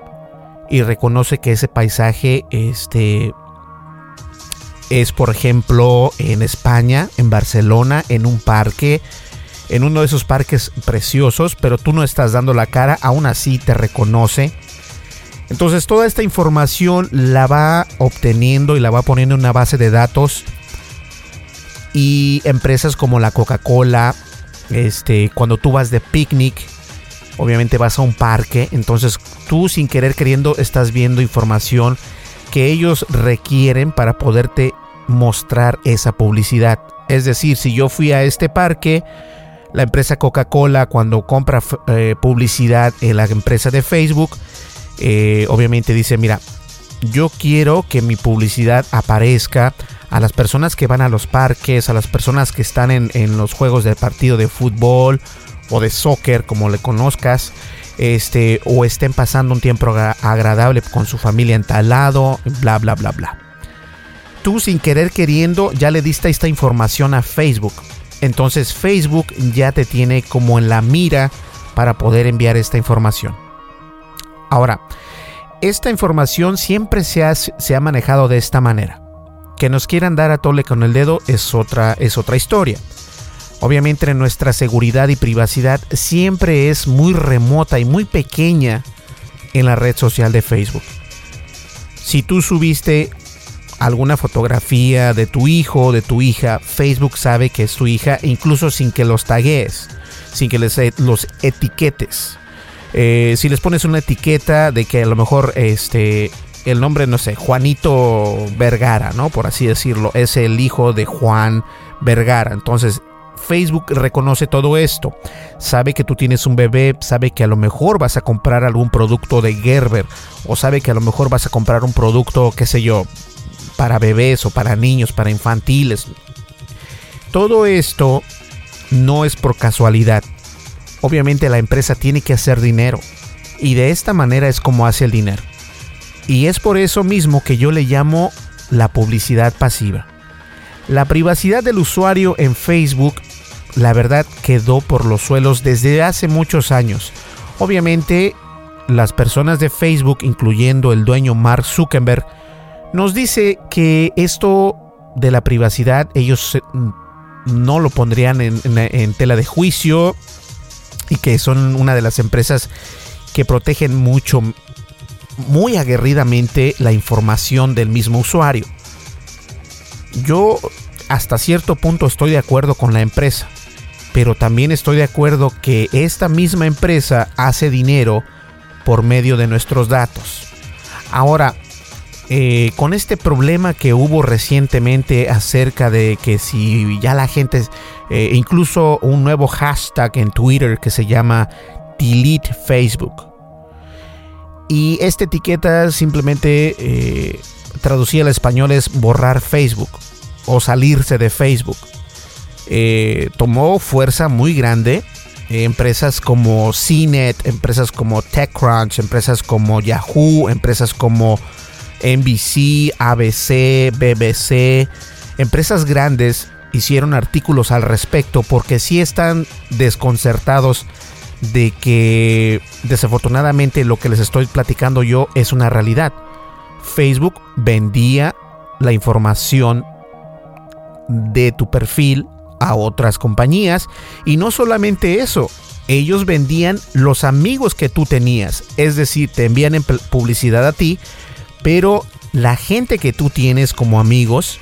y 0.70 0.84
reconoce 0.84 1.40
que 1.40 1.54
ese 1.54 1.68
paisaje 1.68 2.46
este, 2.52 3.34
es, 4.92 5.12
por 5.14 5.32
ejemplo, 5.32 6.12
en 6.20 6.44
España, 6.44 7.10
en 7.18 7.32
Barcelona, 7.32 8.06
en 8.08 8.28
un 8.28 8.40
parque, 8.40 9.02
en 9.70 9.84
uno 9.84 10.02
de 10.02 10.08
esos 10.08 10.24
parques 10.24 10.72
preciosos, 10.86 11.56
pero 11.56 11.78
tú 11.78 11.94
no 11.94 12.04
estás 12.04 12.32
dando 12.32 12.54
la 12.54 12.66
cara, 12.66 12.98
aún 13.02 13.26
así 13.26 13.58
te 13.60 13.74
reconoce. 13.74 14.52
Entonces 15.50 15.88
toda 15.88 16.06
esta 16.06 16.24
información 16.24 17.08
la 17.12 17.48
va 17.48 17.88
obteniendo 17.98 18.78
y 18.78 18.80
la 18.80 18.92
va 18.92 19.02
poniendo 19.02 19.36
en 19.36 19.42
una 19.42 19.52
base 19.52 19.78
de 19.78 19.90
datos 19.90 20.44
y 21.94 22.42
empresas 22.46 22.96
como 22.96 23.20
la 23.20 23.32
Coca-Cola, 23.32 24.14
este, 24.70 25.32
cuando 25.34 25.58
tú 25.58 25.72
vas 25.72 25.90
de 25.90 26.00
picnic, 26.00 26.56
obviamente 27.38 27.78
vas 27.78 27.98
a 27.98 28.04
un 28.04 28.14
parque, 28.14 28.70
entonces 28.72 29.18
tú 29.48 29.70
sin 29.70 29.88
querer 29.88 30.14
queriendo 30.14 30.56
estás 30.58 30.92
viendo 30.92 31.22
información 31.22 31.98
que 32.52 32.68
ellos 32.68 33.06
requieren 33.10 33.92
para 33.92 34.18
poderte 34.18 34.74
mostrar 35.08 35.80
esa 35.84 36.12
publicidad. 36.12 36.80
Es 37.08 37.26
decir, 37.26 37.58
si 37.58 37.74
yo 37.74 37.90
fui 37.90 38.12
a 38.12 38.24
este 38.24 38.50
parque, 38.50 39.04
la 39.74 39.84
empresa 39.84 40.18
Coca-Cola 40.18 40.88
cuando 40.88 41.26
compra 41.26 41.62
eh, 41.88 42.16
publicidad 42.22 42.94
en 43.02 43.18
la 43.18 43.26
empresa 43.26 43.72
de 43.72 43.82
Facebook, 43.82 44.32
eh, 45.00 45.46
obviamente 45.50 45.94
dice, 45.94 46.18
mira, 46.18 46.40
yo 47.02 47.30
quiero 47.30 47.86
que 47.88 48.02
mi 48.02 48.16
publicidad 48.16 48.86
aparezca 48.92 49.74
a 50.10 50.20
las 50.20 50.34
personas 50.34 50.76
que 50.76 50.88
van 50.88 51.02
a 51.02 51.10
los 51.10 51.28
parques, 51.28 51.90
a 51.90 51.94
las 51.94 52.08
personas 52.08 52.52
que 52.52 52.62
están 52.62 52.92
en, 52.92 53.12
en 53.14 53.38
los 53.38 53.54
juegos 53.54 53.84
de 53.84 53.96
partido 53.96 54.38
de 54.38 54.48
fútbol 54.48 55.22
o 55.70 55.80
de 55.80 55.90
soccer, 55.90 56.46
como 56.46 56.70
le 56.70 56.80
conozcas, 56.80 57.54
este, 58.00 58.62
o 58.66 58.86
estén 58.86 59.14
pasando 59.14 59.54
un 59.54 59.62
tiempo 59.62 59.94
agradable 60.22 60.82
con 60.82 61.06
su 61.06 61.18
familia 61.18 61.56
en 61.56 61.64
tal 61.64 61.90
lado, 61.90 62.40
bla, 62.62 62.80
bla, 62.80 62.96
bla, 62.96 63.12
bla. 63.12 63.38
Tú 64.42 64.60
sin 64.60 64.80
querer 64.80 65.12
queriendo 65.12 65.72
ya 65.74 65.92
le 65.92 66.02
diste 66.02 66.30
esta 66.30 66.48
información 66.48 67.14
a 67.14 67.22
Facebook. 67.22 67.74
Entonces 68.22 68.74
Facebook 68.74 69.28
ya 69.54 69.72
te 69.72 69.86
tiene 69.86 70.22
como 70.22 70.60
en 70.60 70.70
la 70.70 70.82
mira 70.82 71.32
para 71.74 71.98
poder 71.98 72.28
enviar 72.28 72.58
esta 72.58 72.78
información. 72.78 73.36
Ahora, 74.50 74.82
esta 75.62 75.90
información 75.90 76.58
siempre 76.58 77.04
se 77.04 77.24
ha, 77.24 77.80
manejado 77.80 78.28
de 78.28 78.38
esta 78.38 78.62
manera. 78.62 79.02
Que 79.58 79.70
nos 79.70 79.88
quieran 79.88 80.16
dar 80.16 80.32
a 80.32 80.38
tole 80.38 80.64
con 80.64 80.84
el 80.84 80.94
dedo 80.94 81.20
es 81.28 81.54
otra 81.54 81.96
historia. 82.36 82.78
Obviamente 83.62 84.14
nuestra 84.14 84.54
seguridad 84.54 85.10
y 85.10 85.18
privacidad 85.18 85.82
siempre 85.92 86.70
es 86.70 86.88
muy 86.88 87.14
remota 87.14 87.78
y 87.80 87.86
muy 87.86 88.06
pequeña 88.06 88.84
en 89.54 89.66
la 89.66 89.76
red 89.76 89.98
social 89.98 90.32
de 90.32 90.42
Facebook. 90.42 90.84
Si 91.96 92.24
tú 92.24 92.42
subiste 92.42 93.10
alguna 93.80 94.18
fotografía 94.18 95.14
de 95.14 95.26
tu 95.26 95.48
hijo 95.48 95.86
o 95.86 95.92
de 95.92 96.02
tu 96.02 96.22
hija, 96.22 96.60
Facebook 96.60 97.18
sabe 97.18 97.50
que 97.50 97.64
es 97.64 97.76
tu 97.76 97.88
hija 97.88 98.20
incluso 98.22 98.72
sin 98.72 98.92
que 98.92 99.06
los 99.06 99.26
tagues, 99.26 99.90
sin 100.34 100.50
que 100.50 100.60
les 100.60 100.78
e, 100.78 100.94
los 100.98 101.28
etiquetes. 101.42 102.38
Eh, 102.94 103.36
si 103.38 103.50
les 103.50 103.62
pones 103.62 103.86
una 103.86 104.00
etiqueta 104.00 104.72
de 104.72 104.86
que 104.86 105.04
a 105.04 105.06
lo 105.06 105.16
mejor 105.16 105.54
este 105.56 106.32
el 106.66 106.82
nombre 106.82 107.08
no 107.08 107.18
sé 107.18 107.36
Juanito 107.36 108.36
Vergara, 108.58 109.12
no 109.14 109.30
por 109.30 109.48
así 109.48 109.66
decirlo, 109.66 110.12
es 110.14 110.38
el 110.38 110.60
hijo 110.60 110.94
de 110.94 111.06
Juan 111.06 111.64
Vergara. 112.02 112.54
Entonces 112.54 113.02
Facebook 113.48 113.86
reconoce 113.90 114.48
todo 114.48 114.78
esto. 114.78 115.16
Sabe 115.58 115.94
que 115.94 116.04
tú 116.04 116.16
tienes 116.16 116.46
un 116.46 116.56
bebé, 116.56 116.96
sabe 117.00 117.32
que 117.32 117.44
a 117.44 117.48
lo 117.48 117.56
mejor 117.56 117.98
vas 117.98 118.18
a 118.18 118.22
comprar 118.22 118.64
algún 118.64 118.90
producto 118.90 119.42
de 119.42 119.54
Gerber 119.54 120.06
o 120.46 120.56
sabe 120.56 120.82
que 120.82 120.92
a 120.92 120.94
lo 120.94 121.02
mejor 121.02 121.30
vas 121.30 121.46
a 121.46 121.50
comprar 121.50 121.84
un 121.84 121.94
producto, 121.94 122.52
qué 122.56 122.66
sé 122.66 122.82
yo, 122.82 123.06
para 123.80 123.98
bebés 123.98 124.46
o 124.46 124.50
para 124.50 124.76
niños, 124.76 125.14
para 125.14 125.32
infantiles. 125.32 126.08
Todo 127.32 127.66
esto 127.66 128.22
no 128.92 129.24
es 129.24 129.38
por 129.38 129.56
casualidad. 129.56 130.22
Obviamente 131.00 131.48
la 131.48 131.60
empresa 131.60 131.96
tiene 131.96 132.20
que 132.20 132.34
hacer 132.34 132.60
dinero 132.60 133.00
y 133.58 133.76
de 133.76 133.92
esta 133.92 134.14
manera 134.14 134.50
es 134.50 134.60
como 134.60 134.86
hace 134.86 135.06
el 135.06 135.12
dinero. 135.12 135.42
Y 136.28 136.48
es 136.48 136.60
por 136.60 136.78
eso 136.78 137.06
mismo 137.06 137.42
que 137.42 137.56
yo 137.56 137.72
le 137.72 137.84
llamo 137.84 138.34
la 138.70 138.90
publicidad 138.90 139.54
pasiva. 139.54 140.08
La 140.90 141.06
privacidad 141.06 141.64
del 141.64 141.78
usuario 141.78 142.36
en 142.38 142.56
Facebook 142.56 143.16
la 143.76 143.94
verdad 143.94 144.26
quedó 144.44 144.82
por 144.82 145.06
los 145.06 145.22
suelos 145.22 145.64
desde 145.64 146.04
hace 146.04 146.28
muchos 146.28 146.74
años. 146.74 147.14
Obviamente, 147.60 148.36
las 148.90 149.14
personas 149.14 149.58
de 149.60 149.70
Facebook, 149.70 150.18
incluyendo 150.24 150.92
el 150.92 151.06
dueño 151.06 151.34
Mark 151.34 151.64
Zuckerberg, 151.64 152.26
nos 152.94 153.14
dice 153.14 153.60
que 153.70 154.14
esto 154.16 154.76
de 155.16 155.32
la 155.32 155.42
privacidad 155.42 156.10
ellos 156.14 156.58
no 157.46 157.80
lo 157.80 157.90
pondrían 157.90 158.42
en, 158.42 159.14
tela 159.14 159.36
de 159.36 159.46
juicio 159.46 160.16
y 161.10 161.16
que 161.16 161.40
son 161.40 161.76
una 161.76 161.96
de 161.96 162.02
las 162.02 162.20
empresas 162.20 162.70
que 163.34 163.46
protegen 163.46 163.96
mucho, 163.96 164.42
muy 165.48 165.78
aguerridamente 165.78 166.76
la 166.80 166.92
información 166.92 167.76
del 167.76 167.90
mismo 167.90 168.20
usuario. 168.20 168.66
Yo 170.24 170.60
hasta 171.08 171.38
cierto 171.38 171.76
punto 171.76 172.06
estoy 172.06 172.32
de 172.32 172.38
acuerdo 172.38 172.76
con 172.76 172.94
la 172.94 173.02
empresa 173.02 173.48
pero 174.14 174.36
también 174.36 174.72
estoy 174.72 174.98
de 174.98 175.04
acuerdo 175.04 175.54
que 175.62 175.88
esta 175.92 176.30
misma 176.30 176.66
empresa 176.66 177.30
hace 177.38 177.70
dinero 177.70 178.24
por 178.86 179.04
medio 179.04 179.38
de 179.38 179.48
nuestros 179.48 179.88
datos. 179.88 180.48
Ahora, 181.12 181.56
eh, 182.32 182.72
con 182.76 182.94
este 182.94 183.18
problema 183.18 183.74
que 183.74 183.96
hubo 183.96 184.22
recientemente 184.22 185.30
acerca 185.30 185.90
de 185.90 186.18
que 186.22 186.38
si 186.38 187.00
ya 187.02 187.16
la 187.16 187.28
gente, 187.28 187.64
eh, 188.12 188.30
incluso 188.34 189.00
un 189.02 189.24
nuevo 189.24 189.48
hashtag 189.48 190.16
en 190.20 190.30
Twitter 190.30 190.78
que 190.80 190.92
se 190.92 191.08
llama 191.08 191.50
Delete 191.98 192.54
Facebook. 192.68 193.28
Y 194.68 195.00
esta 195.02 195.24
etiqueta 195.24 195.92
simplemente 195.92 196.76
eh, 196.78 197.40
traducida 197.82 198.22
al 198.22 198.28
español 198.28 198.72
es 198.72 198.92
borrar 199.02 199.42
Facebook 199.42 199.90
o 200.46 200.60
salirse 200.60 201.18
de 201.18 201.32
Facebook. 201.32 201.78
Eh, 202.68 203.32
tomó 203.38 203.80
fuerza 203.80 204.28
muy 204.28 204.54
grande 204.54 205.04
empresas 205.50 206.22
como 206.22 206.72
CNET, 206.74 207.48
empresas 207.48 207.92
como 207.92 208.22
TechCrunch, 208.22 209.00
empresas 209.00 209.42
como 209.42 209.82
Yahoo, 209.82 210.48
empresas 210.48 210.94
como 210.94 211.40
NBC, 212.04 212.94
ABC, 212.98 213.92
BBC, 213.98 214.88
empresas 215.38 215.86
grandes 215.86 216.50
hicieron 216.72 217.14
artículos 217.14 217.72
al 217.72 217.82
respecto 217.82 218.44
porque 218.44 218.80
sí 218.80 219.02
están 219.02 219.46
desconcertados 219.72 220.86
de 221.42 221.72
que 221.72 222.62
desafortunadamente 222.84 223.86
lo 223.86 223.98
que 223.98 224.10
les 224.10 224.20
estoy 224.20 224.46
platicando 224.46 225.04
yo 225.04 225.28
es 225.36 225.54
una 225.54 225.70
realidad. 225.70 226.14
Facebook 226.84 227.36
vendía 227.56 228.36
la 228.80 228.92
información 228.92 229.84
de 231.08 231.52
tu 231.52 231.70
perfil 231.70 232.28
a 232.60 232.76
otras 232.76 233.18
compañías 233.18 233.88
y 234.26 234.38
no 234.38 234.52
solamente 234.52 235.22
eso, 235.22 235.50
ellos 235.88 236.26
vendían 236.26 236.80
los 236.94 237.24
amigos 237.24 237.74
que 237.74 237.90
tú 237.90 238.06
tenías, 238.06 238.64
es 238.78 238.96
decir, 238.96 239.30
te 239.34 239.46
envían 239.46 239.76
en 239.76 239.84
publicidad 239.84 240.68
a 240.68 240.74
ti, 240.74 241.00
pero 241.64 242.06
la 242.34 242.56
gente 242.56 242.98
que 242.98 243.14
tú 243.14 243.30
tienes 243.30 243.74
como 243.74 244.00
amigos, 244.00 244.60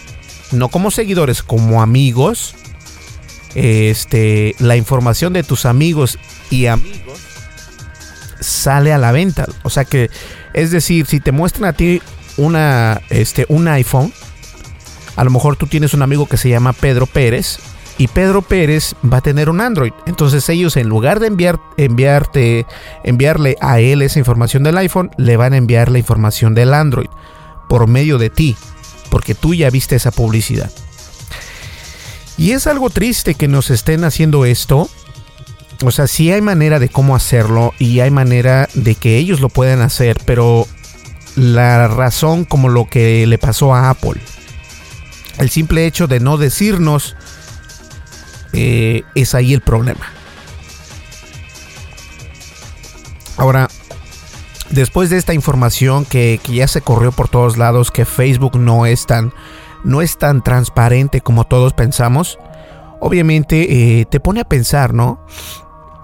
no 0.52 0.70
como 0.70 0.92
seguidores, 0.92 1.44
como 1.44 1.82
amigos, 1.82 2.56
este, 3.56 4.56
la 4.60 4.76
información 4.76 5.34
de 5.34 5.44
tus 5.44 5.66
amigos 5.66 6.20
y 6.50 6.68
amigos 6.68 7.20
sale 8.40 8.94
a 8.94 8.98
la 8.98 9.12
venta. 9.12 9.48
O 9.64 9.70
sea 9.70 9.86
que, 9.86 10.10
es 10.54 10.72
decir, 10.72 11.06
si 11.06 11.20
te 11.20 11.32
muestran 11.32 11.66
a 11.66 11.74
ti 11.74 12.02
una, 12.38 13.02
este, 13.10 13.46
un 13.50 13.68
iPhone, 13.68 14.14
a 15.16 15.24
lo 15.24 15.32
mejor 15.32 15.56
tú 15.56 15.68
tienes 15.68 15.94
un 15.94 16.04
amigo 16.04 16.28
que 16.28 16.38
se 16.38 16.50
llama 16.50 16.74
Pedro 16.74 17.08
Pérez 17.08 17.60
y 17.98 18.08
Pedro 18.08 18.42
Pérez 18.42 18.96
va 19.12 19.18
a 19.18 19.22
tener 19.22 19.50
un 19.50 19.62
Android. 19.62 19.94
Entonces 20.06 20.48
ellos 20.50 20.78
en 20.78 20.88
lugar 20.88 21.20
de 21.20 21.28
enviar, 21.28 21.60
enviarte, 21.78 22.66
enviarle 23.04 23.56
a 23.60 23.80
él 23.80 24.02
esa 24.02 24.20
información 24.20 24.64
del 24.64 24.78
iPhone, 24.78 25.12
le 25.18 25.38
van 25.38 25.54
a 25.54 25.58
enviar 25.58 25.92
la 25.92 26.00
información 26.00 26.54
del 26.54 26.74
Android 26.74 27.10
por 27.68 27.88
medio 27.88 28.18
de 28.18 28.30
ti, 28.30 28.56
porque 29.10 29.36
tú 29.36 29.54
ya 29.54 29.70
viste 29.70 29.96
esa 29.96 30.12
publicidad. 30.12 30.72
Y 32.38 32.52
es 32.52 32.68
algo 32.68 32.90
triste 32.90 33.34
que 33.34 33.48
nos 33.48 33.72
estén 33.72 34.04
haciendo 34.04 34.46
esto. 34.46 34.90
O 35.84 35.92
sea, 35.92 36.08
sí 36.08 36.32
hay 36.32 36.42
manera 36.42 36.80
de 36.80 36.90
cómo 36.90 37.16
hacerlo 37.16 37.74
y 37.80 38.00
hay 38.00 38.12
manera 38.12 38.70
de 38.74 38.96
que 38.96 39.18
ellos 39.18 39.42
lo 39.42 39.50
puedan 39.50 39.82
hacer, 39.82 40.22
pero 40.26 40.68
la 41.36 41.88
razón 41.88 42.46
como 42.46 42.70
lo 42.70 42.88
que 42.88 43.26
le 43.28 43.38
pasó 43.38 43.74
a 43.74 43.90
Apple, 43.90 44.20
el 45.38 45.50
simple 45.50 45.86
hecho 45.86 46.08
de 46.08 46.20
no 46.20 46.38
decirnos, 46.38 47.16
eh, 48.54 49.04
es 49.16 49.36
ahí 49.36 49.54
el 49.54 49.62
problema. 49.62 50.08
Ahora, 53.38 53.68
después 54.70 55.10
de 55.10 55.18
esta 55.18 55.34
información 55.34 56.06
que, 56.06 56.40
ya 56.48 56.68
se 56.68 56.82
corrió 56.82 57.12
por 57.12 57.30
todos 57.30 57.58
lados, 57.58 57.92
que 57.92 58.06
Facebook 58.06 58.58
no 58.58 58.86
es 58.86 59.06
tan, 59.06 59.34
no 59.84 60.02
es 60.02 60.18
tan 60.18 60.44
transparente 60.44 61.22
como 61.22 61.46
todos 61.46 61.74
pensamos, 61.74 62.40
obviamente 63.00 64.00
eh, 64.00 64.06
te 64.06 64.20
pone 64.20 64.42
a 64.42 64.46
pensar, 64.46 64.94
¿no? 64.94 65.24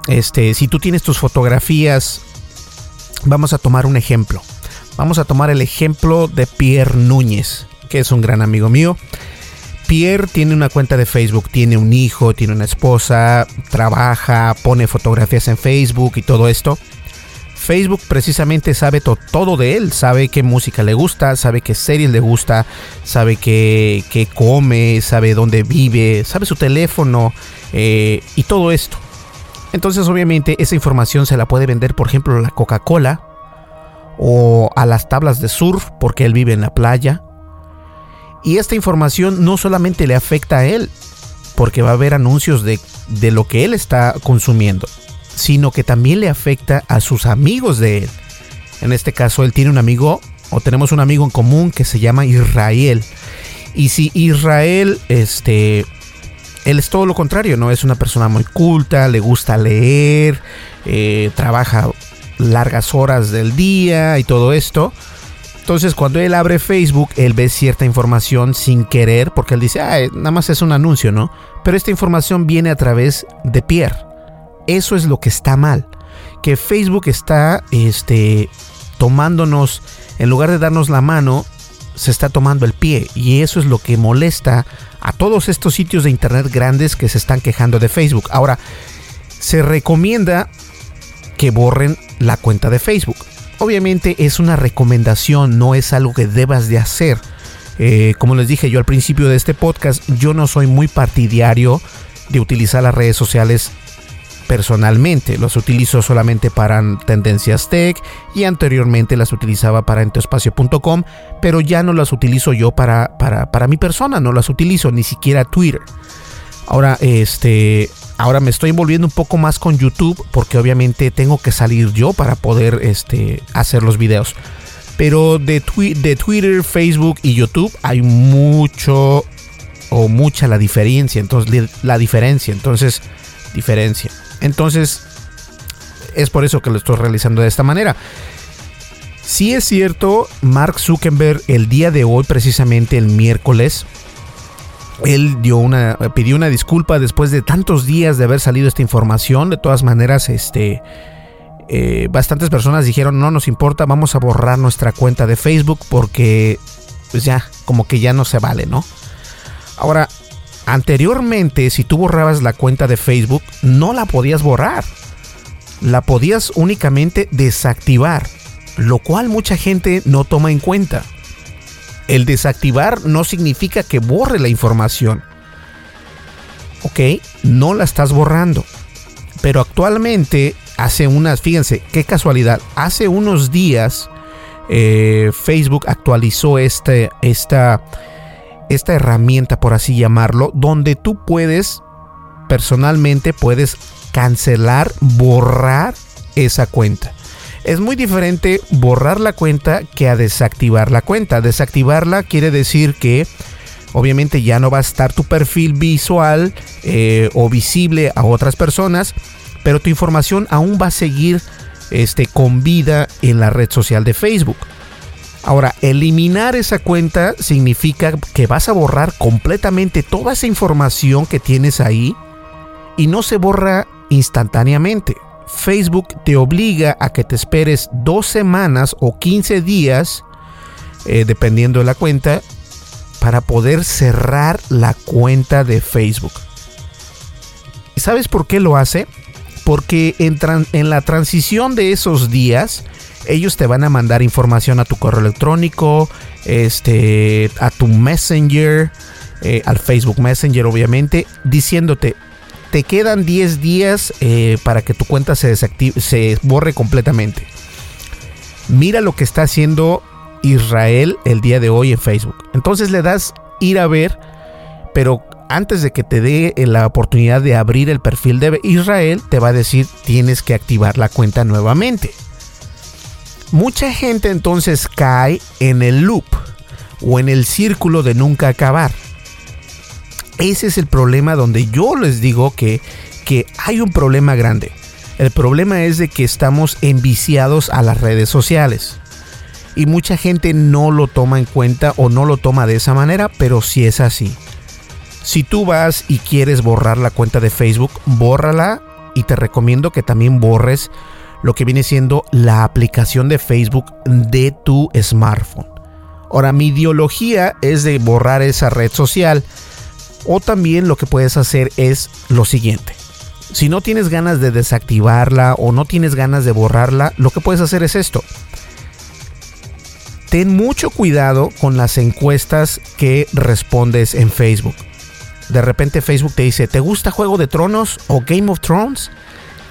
Este, 0.08 0.54
si 0.54 0.68
tú 0.68 0.80
tienes 0.80 1.02
tus 1.02 1.18
fotografías, 1.18 2.22
vamos 3.26 3.54
a 3.54 3.58
tomar 3.58 3.86
un 3.86 3.98
ejemplo. 3.98 4.42
Vamos 4.96 5.18
a 5.18 5.26
tomar 5.26 5.50
el 5.50 5.62
ejemplo 5.62 6.28
de 6.28 6.46
Pierre 6.46 6.98
Núñez, 6.98 7.66
que 7.90 8.00
es 8.00 8.12
un 8.12 8.22
gran 8.22 8.42
amigo 8.42 8.70
mío. 8.70 8.96
Pierre 9.94 10.26
tiene 10.26 10.56
una 10.56 10.70
cuenta 10.70 10.98
de 10.98 11.06
Facebook, 11.06 11.50
tiene 11.52 11.78
un 11.78 11.94
hijo, 11.94 12.34
tiene 12.34 12.54
una 12.54 12.66
esposa, 12.66 13.46
trabaja, 13.70 14.56
pone 14.64 14.88
fotografías 14.88 15.48
en 15.50 15.56
Facebook 15.56 16.14
y 16.16 16.24
todo 16.24 16.48
esto. 16.48 16.80
Facebook 17.54 18.02
precisamente 18.08 18.74
sabe 18.74 19.02
todo 19.02 19.56
de 19.56 19.78
él, 19.78 19.92
sabe 19.92 20.30
qué 20.30 20.42
música 20.42 20.82
le 20.82 20.96
gusta, 20.96 21.36
sabe 21.36 21.62
qué 21.62 21.76
series 21.76 22.10
le 22.10 22.22
gusta, 22.22 22.66
sabe 23.04 23.36
qué, 23.36 24.28
come, 24.34 25.00
sabe 25.02 25.36
dónde 25.36 25.62
vive, 25.62 26.24
sabe 26.24 26.48
su 26.48 26.56
teléfono 26.56 27.32
eh, 27.72 28.24
y 28.36 28.42
todo 28.46 28.72
esto. 28.72 28.98
Entonces 29.74 30.08
obviamente 30.08 30.56
esa 30.58 30.74
información 30.74 31.28
se 31.28 31.38
la 31.38 31.48
puede 31.48 31.68
vender 31.68 31.94
por 31.94 32.08
ejemplo 32.08 32.36
a 32.36 32.42
la 32.42 32.50
Coca-Cola 32.50 33.22
o 34.18 34.72
a 34.76 34.88
las 34.88 35.08
tablas 35.08 35.40
de 35.40 35.50
surf 35.50 35.92
porque 36.00 36.26
él 36.26 36.34
vive 36.34 36.54
en 36.54 36.62
la 36.62 36.74
playa. 36.74 37.22
Y 38.44 38.58
esta 38.58 38.76
información 38.76 39.46
no 39.46 39.58
solamente 39.58 40.08
le 40.08 40.16
afecta 40.16 40.60
a 40.60 40.66
él, 40.66 40.90
porque 41.56 41.82
va 41.82 41.92
a 41.92 41.94
haber 41.94 42.14
anuncios 42.14 42.64
de, 42.64 42.80
de 43.08 43.32
lo 43.32 43.48
que 43.48 43.66
él 43.66 43.74
está 43.74 44.16
consumiendo, 44.24 44.88
sino 45.36 45.72
que 45.72 45.84
también 45.84 46.20
le 46.20 46.30
afecta 46.30 46.84
a 46.88 47.00
sus 47.00 47.26
amigos 47.26 47.78
de 47.80 48.00
él. 48.00 48.10
En 48.82 48.92
este 48.92 49.14
caso, 49.14 49.44
él 49.44 49.54
tiene 49.54 49.72
un 49.72 49.78
amigo 49.78 50.20
o 50.50 50.62
tenemos 50.62 50.92
un 50.92 51.00
amigo 51.00 51.24
en 51.24 51.32
común 51.32 51.72
que 51.72 51.86
se 51.86 52.00
llama 52.00 52.26
Israel. 52.26 53.04
Y 53.74 53.90
si 53.90 54.12
Israel, 54.14 55.00
este, 55.10 55.86
él 56.66 56.80
es 56.80 56.90
todo 56.90 57.06
lo 57.06 57.16
contrario, 57.16 57.58
¿no? 57.58 57.72
Es 57.72 57.84
una 57.84 57.96
persona 57.96 58.28
muy 58.28 58.44
culta, 58.44 59.08
le 59.08 59.20
gusta 59.20 59.58
leer, 59.58 60.42
eh, 60.86 61.32
trabaja 61.36 61.90
largas 62.38 62.94
horas 62.94 63.32
del 63.32 63.56
día 63.56 64.20
y 64.20 64.24
todo 64.24 64.54
esto. 64.54 64.94
Entonces, 65.64 65.96
cuando 65.96 66.20
él 66.20 66.34
abre 66.34 66.60
Facebook, 66.60 67.12
él 67.16 67.32
ve 67.32 67.48
cierta 67.48 67.86
información 67.86 68.54
sin 68.54 68.84
querer, 68.84 69.32
porque 69.32 69.54
él 69.54 69.62
dice, 69.62 69.80
ah, 69.80 69.98
nada 70.12 70.32
más 70.32 70.50
es 70.50 70.62
un 70.62 70.74
anuncio, 70.74 71.14
¿no? 71.14 71.32
Pero 71.64 71.78
esta 71.78 71.90
información 71.90 72.46
viene 72.46 72.70
a 72.70 72.76
través 72.76 73.26
de 73.46 73.62
Pierre. 73.62 73.96
Eso 74.68 74.98
es 74.98 75.06
lo 75.06 75.22
que 75.22 75.30
está 75.30 75.56
mal. 75.56 75.88
Que 76.42 76.58
Facebook 76.58 77.04
está 77.08 77.64
este, 77.72 78.50
tomándonos, 78.98 79.82
en 80.20 80.30
lugar 80.30 80.52
de 80.52 80.60
darnos 80.60 80.90
la 80.90 81.00
mano, 81.00 81.46
se 81.96 82.12
está 82.12 82.28
tomando 82.28 82.66
el 82.66 82.74
pie. 82.74 83.08
Y 83.16 83.40
eso 83.40 83.62
es 83.62 83.66
lo 83.66 83.78
que 83.78 83.96
molesta 83.96 84.66
a 85.00 85.14
todos 85.14 85.48
estos 85.48 85.76
sitios 85.76 86.04
de 86.04 86.10
internet 86.10 86.48
grandes 86.52 86.98
que 86.98 87.08
se 87.08 87.18
están 87.18 87.40
quejando 87.40 87.80
de 87.80 87.88
Facebook. 87.88 88.26
Ahora, 88.32 88.60
se 89.40 89.62
recomienda 89.62 90.50
que 91.38 91.52
borren 91.52 91.98
la 92.20 92.36
cuenta 92.36 92.70
de 92.70 92.80
Facebook. 92.80 93.16
Obviamente 93.64 94.18
es 94.20 94.42
una 94.42 94.58
recomendación, 94.58 95.58
no 95.58 95.74
es 95.74 95.94
algo 95.94 96.14
que 96.14 96.28
debas 96.28 96.68
de 96.68 96.80
hacer. 96.80 97.18
Eh, 97.80 98.14
como 98.18 98.36
les 98.36 98.50
dije 98.50 98.70
yo 98.70 98.78
al 98.78 98.84
principio 98.84 99.30
de 99.30 99.38
este 99.38 99.54
podcast, 99.54 100.04
yo 100.20 100.34
no 100.34 100.48
soy 100.48 100.68
muy 100.68 100.90
partidario 100.90 101.82
de 102.28 102.42
utilizar 102.42 102.84
las 102.84 102.94
redes 102.94 103.16
sociales 103.16 103.72
personalmente. 104.50 105.38
Los 105.38 105.56
utilizo 105.56 106.02
solamente 106.02 106.52
para 106.52 106.84
tendencias 107.06 107.70
tech 107.70 107.96
y 108.36 108.44
anteriormente 108.44 109.16
las 109.16 109.32
utilizaba 109.32 109.86
para 109.86 110.02
entoespacio.com, 110.02 111.04
pero 111.42 111.62
ya 111.62 111.84
no 111.84 111.94
las 111.94 112.12
utilizo 112.12 112.52
yo 112.52 112.72
para, 112.74 113.18
para, 113.18 113.50
para 113.50 113.70
mi 113.70 113.78
persona, 113.78 114.20
no 114.20 114.34
las 114.34 114.50
utilizo 114.50 114.92
ni 114.92 115.04
siquiera 115.04 115.46
Twitter. 115.46 115.80
Ahora, 116.68 116.98
este, 117.00 117.90
ahora 118.18 118.40
me 118.40 118.50
estoy 118.50 118.72
envolviendo 118.72 119.08
un 119.08 119.12
poco 119.12 119.38
más 119.38 119.60
con 119.60 119.78
YouTube 119.78 120.24
porque 120.32 120.58
obviamente 120.58 121.12
tengo 121.12 121.38
que 121.38 121.52
salir 121.52 121.92
yo 121.94 122.14
para 122.14 122.36
poder 122.36 122.80
este, 122.84 123.42
hacer 123.54 123.84
los 123.84 123.98
videos. 123.98 124.36
Pero 124.98 125.40
de, 125.40 125.62
de 125.98 126.16
Twitter, 126.16 126.64
Facebook 126.64 127.20
y 127.24 127.34
YouTube 127.34 127.74
hay 127.82 128.02
mucho 128.02 129.26
o 129.90 130.08
mucha 130.08 130.48
la 130.48 130.58
diferencia. 130.58 131.20
Entonces, 131.20 131.70
la 131.84 131.98
diferencia. 131.98 132.54
Entonces, 132.54 133.02
diferencia. 133.54 134.12
Entonces, 134.42 135.02
es 136.16 136.30
por 136.30 136.46
eso 136.46 136.62
que 136.62 136.70
lo 136.70 136.78
estoy 136.78 136.96
realizando 136.96 137.42
de 137.42 137.48
esta 137.48 137.64
manera. 137.64 137.96
Si 139.26 139.54
es 139.54 139.64
cierto, 139.64 140.28
Mark 140.42 140.80
Zuckerberg 140.80 141.42
el 141.48 141.70
día 141.70 141.92
de 141.92 142.04
hoy, 142.04 142.24
precisamente 142.24 142.98
el 142.98 143.08
miércoles, 143.08 143.86
él 145.06 145.38
pidió 146.14 146.36
una 146.36 146.50
disculpa 146.50 147.00
después 147.00 147.32
de 147.32 147.42
tantos 147.42 147.86
días 147.86 148.18
de 148.18 148.26
haber 148.26 148.40
salido 148.40 148.68
esta 148.68 148.82
información. 148.82 149.50
De 149.50 149.58
todas 149.58 149.84
maneras, 149.84 150.30
este, 150.30 150.82
eh, 151.70 152.08
bastantes 152.10 152.50
personas 152.50 152.86
dijeron 152.86 153.20
no 153.20 153.32
nos 153.32 153.48
importa, 153.48 153.86
vamos 153.86 154.16
a 154.16 154.20
borrar 154.20 154.60
nuestra 154.60 154.92
cuenta 154.92 155.28
de 155.28 155.36
Facebook 155.36 155.80
porque, 155.90 156.60
pues 157.12 157.24
ya, 157.24 157.46
como 157.66 157.88
que 157.88 158.00
ya 158.00 158.14
no 158.14 158.26
se 158.26 158.40
vale, 158.40 158.66
¿no? 158.66 158.84
Ahora, 159.78 160.08
Anteriormente, 160.66 161.70
si 161.70 161.84
tú 161.84 161.98
borrabas 161.98 162.42
la 162.42 162.54
cuenta 162.54 162.88
de 162.88 162.98
Facebook, 162.98 163.44
no 163.62 163.94
la 163.94 164.06
podías 164.06 164.42
borrar. 164.42 164.86
La 165.82 166.02
podías 166.02 166.52
únicamente 166.56 167.28
desactivar, 167.32 168.28
lo 168.78 169.00
cual 169.00 169.28
mucha 169.28 169.58
gente 169.58 170.02
no 170.06 170.24
toma 170.24 170.52
en 170.52 170.60
cuenta. 170.60 171.04
El 172.08 172.26
desactivar 172.26 173.06
no 173.06 173.24
significa 173.24 173.84
que 173.84 174.00
borre 174.00 174.40
la 174.40 174.50
información. 174.50 175.24
Ok, 176.84 177.00
no 177.44 177.74
la 177.74 177.84
estás 177.84 178.12
borrando. 178.12 178.66
Pero 179.42 179.62
actualmente, 179.62 180.56
hace 180.78 181.08
unas, 181.08 181.42
fíjense, 181.42 181.82
qué 181.92 182.04
casualidad, 182.04 182.62
hace 182.76 183.08
unos 183.08 183.52
días 183.52 184.10
eh, 184.70 185.32
Facebook 185.34 185.86
actualizó 185.88 186.58
este, 186.58 187.10
esta 187.22 187.84
esta 188.70 188.94
herramienta, 188.94 189.60
por 189.60 189.74
así 189.74 189.96
llamarlo, 189.96 190.52
donde 190.54 190.96
tú 190.96 191.24
puedes 191.26 191.82
personalmente 192.48 193.34
puedes 193.34 193.78
cancelar, 194.12 194.92
borrar 195.00 195.96
esa 196.36 196.68
cuenta. 196.68 197.14
Es 197.64 197.80
muy 197.80 197.96
diferente 197.96 198.60
borrar 198.72 199.20
la 199.20 199.34
cuenta 199.34 199.84
que 199.84 200.10
a 200.10 200.16
desactivar 200.16 200.92
la 200.92 201.02
cuenta. 201.02 201.40
Desactivarla 201.40 202.24
quiere 202.24 202.52
decir 202.52 202.96
que 202.96 203.26
obviamente 203.94 204.42
ya 204.42 204.60
no 204.60 204.70
va 204.70 204.80
a 204.80 204.82
estar 204.82 205.14
tu 205.14 205.24
perfil 205.24 205.74
visual 205.74 206.54
eh, 206.84 207.30
o 207.34 207.50
visible 207.50 208.12
a 208.16 208.24
otras 208.24 208.58
personas, 208.58 209.14
pero 209.64 209.80
tu 209.80 209.90
información 209.90 210.46
aún 210.50 210.78
va 210.82 210.88
a 210.88 210.92
seguir 210.92 211.42
este, 211.90 212.26
con 212.26 212.64
vida 212.64 213.08
en 213.22 213.40
la 213.40 213.50
red 213.50 213.72
social 213.72 214.04
de 214.04 214.14
Facebook. 214.14 214.58
Ahora, 215.44 215.76
eliminar 215.82 216.56
esa 216.56 216.80
cuenta 216.80 217.34
significa 217.38 218.14
que 218.34 218.48
vas 218.48 218.68
a 218.68 218.74
borrar 218.74 219.14
completamente 219.18 220.04
toda 220.04 220.34
esa 220.34 220.48
información 220.48 221.26
que 221.26 221.40
tienes 221.40 221.80
ahí 221.80 222.16
y 222.98 223.08
no 223.08 223.24
se 223.24 223.38
borra 223.38 223.88
instantáneamente. 224.10 225.16
Facebook 225.56 226.24
te 226.24 226.36
obliga 226.36 226.98
a 227.00 227.12
que 227.12 227.24
te 227.24 227.36
esperes 227.36 227.90
dos 227.92 228.28
semanas 228.28 228.96
o 229.00 229.18
15 229.18 229.62
días, 229.62 230.24
eh, 231.06 231.26
dependiendo 231.26 231.80
de 231.80 231.86
la 231.86 231.96
cuenta, 231.96 232.42
para 233.20 233.42
poder 233.42 233.86
cerrar 233.86 234.60
la 234.70 234.94
cuenta 234.94 235.64
de 235.64 235.80
Facebook. 235.80 236.34
¿Sabes 237.96 238.28
por 238.28 238.48
qué 238.48 238.60
lo 238.60 238.76
hace? 238.76 239.08
Porque 239.64 240.16
en, 240.20 240.38
en 240.74 240.90
la 240.90 241.02
transición 241.02 241.76
de 241.76 241.94
esos 241.94 242.30
días, 242.30 242.84
ellos 243.28 243.56
te 243.56 243.68
van 243.68 243.84
a 243.84 243.90
mandar 243.90 244.22
información 244.22 244.80
a 244.80 244.86
tu 244.86 244.98
correo 244.98 245.22
electrónico, 245.22 246.10
este, 246.46 247.50
a 247.60 247.70
tu 247.70 247.88
Messenger, 247.88 248.92
eh, 249.42 249.62
al 249.66 249.80
Facebook 249.80 250.20
Messenger, 250.20 250.66
obviamente, 250.66 251.28
diciéndote, 251.44 252.16
te 252.74 252.82
quedan 252.82 253.24
10 253.24 253.62
días 253.62 254.16
eh, 254.20 254.58
para 254.64 254.82
que 254.82 254.96
tu 254.96 255.06
cuenta 255.06 255.36
se, 255.36 255.48
desactive, 255.48 256.02
se 256.02 256.40
borre 256.42 256.74
completamente. 256.74 257.46
Mira 258.68 259.00
lo 259.00 259.16
que 259.16 259.24
está 259.24 259.44
haciendo 259.44 260.02
Israel 260.42 261.18
el 261.24 261.40
día 261.40 261.60
de 261.60 261.70
hoy 261.70 261.92
en 261.92 262.00
Facebook. 262.00 262.36
Entonces 262.56 262.90
le 262.90 263.04
das 263.04 263.36
ir 263.60 263.78
a 263.78 263.86
ver, 263.86 264.18
pero 264.92 265.24
antes 265.50 265.84
de 265.84 265.92
que 265.92 266.04
te 266.04 266.20
dé 266.20 266.52
la 266.58 266.88
oportunidad 266.88 267.44
de 267.44 267.56
abrir 267.56 267.92
el 267.92 268.00
perfil 268.00 268.40
de 268.40 268.60
Israel, 268.64 269.22
te 269.30 269.38
va 269.38 269.50
a 269.50 269.54
decir 269.54 269.86
tienes 270.04 270.42
que 270.42 270.56
activar 270.56 270.98
la 270.98 271.10
cuenta 271.10 271.44
nuevamente. 271.44 272.12
Mucha 273.52 273.94
gente 273.94 274.32
entonces 274.32 274.88
cae 274.88 275.40
en 275.60 275.84
el 275.84 276.02
loop 276.02 276.26
o 277.02 277.20
en 277.20 277.30
el 277.30 277.46
círculo 277.46 278.02
de 278.02 278.16
nunca 278.16 278.48
acabar. 278.48 278.92
Ese 280.38 280.68
es 280.68 280.78
el 280.78 280.88
problema 280.88 281.36
donde 281.36 281.68
yo 281.68 281.96
les 281.96 282.22
digo 282.22 282.54
que, 282.56 282.82
que 283.26 283.46
hay 283.58 283.82
un 283.82 283.92
problema 283.92 284.36
grande. 284.36 284.72
El 285.18 285.32
problema 285.32 285.84
es 285.84 285.98
de 285.98 286.08
que 286.08 286.24
estamos 286.24 286.78
enviciados 286.82 287.70
a 287.70 287.82
las 287.82 288.02
redes 288.02 288.30
sociales. 288.30 289.00
Y 289.76 289.86
mucha 289.86 290.18
gente 290.18 290.54
no 290.54 290.92
lo 290.92 291.08
toma 291.08 291.40
en 291.40 291.46
cuenta 291.46 291.94
o 291.98 292.10
no 292.10 292.26
lo 292.26 292.38
toma 292.38 292.68
de 292.68 292.76
esa 292.76 292.94
manera, 292.94 293.30
pero 293.38 293.62
si 293.62 293.86
es 293.86 294.00
así. 294.00 294.36
Si 295.24 295.44
tú 295.44 295.66
vas 295.66 296.06
y 296.08 296.20
quieres 296.20 296.62
borrar 296.62 296.98
la 296.98 297.10
cuenta 297.10 297.40
de 297.40 297.50
Facebook, 297.50 297.92
bórrala 298.06 298.82
y 299.16 299.24
te 299.24 299.36
recomiendo 299.36 299.92
que 299.92 300.04
también 300.04 300.40
borres 300.40 300.92
lo 301.44 301.54
que 301.54 301.66
viene 301.66 301.84
siendo 301.84 302.26
la 302.32 302.64
aplicación 302.64 303.30
de 303.30 303.38
Facebook 303.38 303.86
de 304.06 304.54
tu 304.66 304.90
smartphone. 305.02 305.68
Ahora, 306.32 306.52
mi 306.52 306.68
ideología 306.68 307.56
es 307.62 307.84
de 307.84 308.00
borrar 308.00 308.42
esa 308.42 308.70
red 308.70 308.92
social. 308.92 309.44
O 310.26 310.40
también 310.40 310.88
lo 310.88 310.96
que 310.96 311.06
puedes 311.06 311.38
hacer 311.38 311.72
es 311.78 312.10
lo 312.30 312.46
siguiente. 312.46 312.94
Si 313.52 313.70
no 313.70 313.82
tienes 313.82 314.10
ganas 314.10 314.40
de 314.40 314.52
desactivarla 314.52 315.54
o 315.56 315.72
no 315.72 315.86
tienes 315.86 316.16
ganas 316.16 316.46
de 316.46 316.52
borrarla, 316.52 317.14
lo 317.18 317.30
que 317.30 317.42
puedes 317.42 317.62
hacer 317.62 317.84
es 317.84 317.96
esto. 317.96 318.24
Ten 320.30 320.56
mucho 320.56 320.90
cuidado 320.90 321.50
con 321.62 321.78
las 321.78 321.98
encuestas 321.98 322.82
que 322.98 323.28
respondes 323.34 324.16
en 324.16 324.32
Facebook. 324.32 324.76
De 325.50 325.62
repente 325.62 326.02
Facebook 326.02 326.34
te 326.34 326.44
dice, 326.44 326.68
¿te 326.68 326.80
gusta 326.80 327.12
Juego 327.12 327.38
de 327.38 327.48
Tronos 327.48 328.00
o 328.08 328.24
Game 328.26 328.52
of 328.52 328.60
Thrones? 328.60 329.12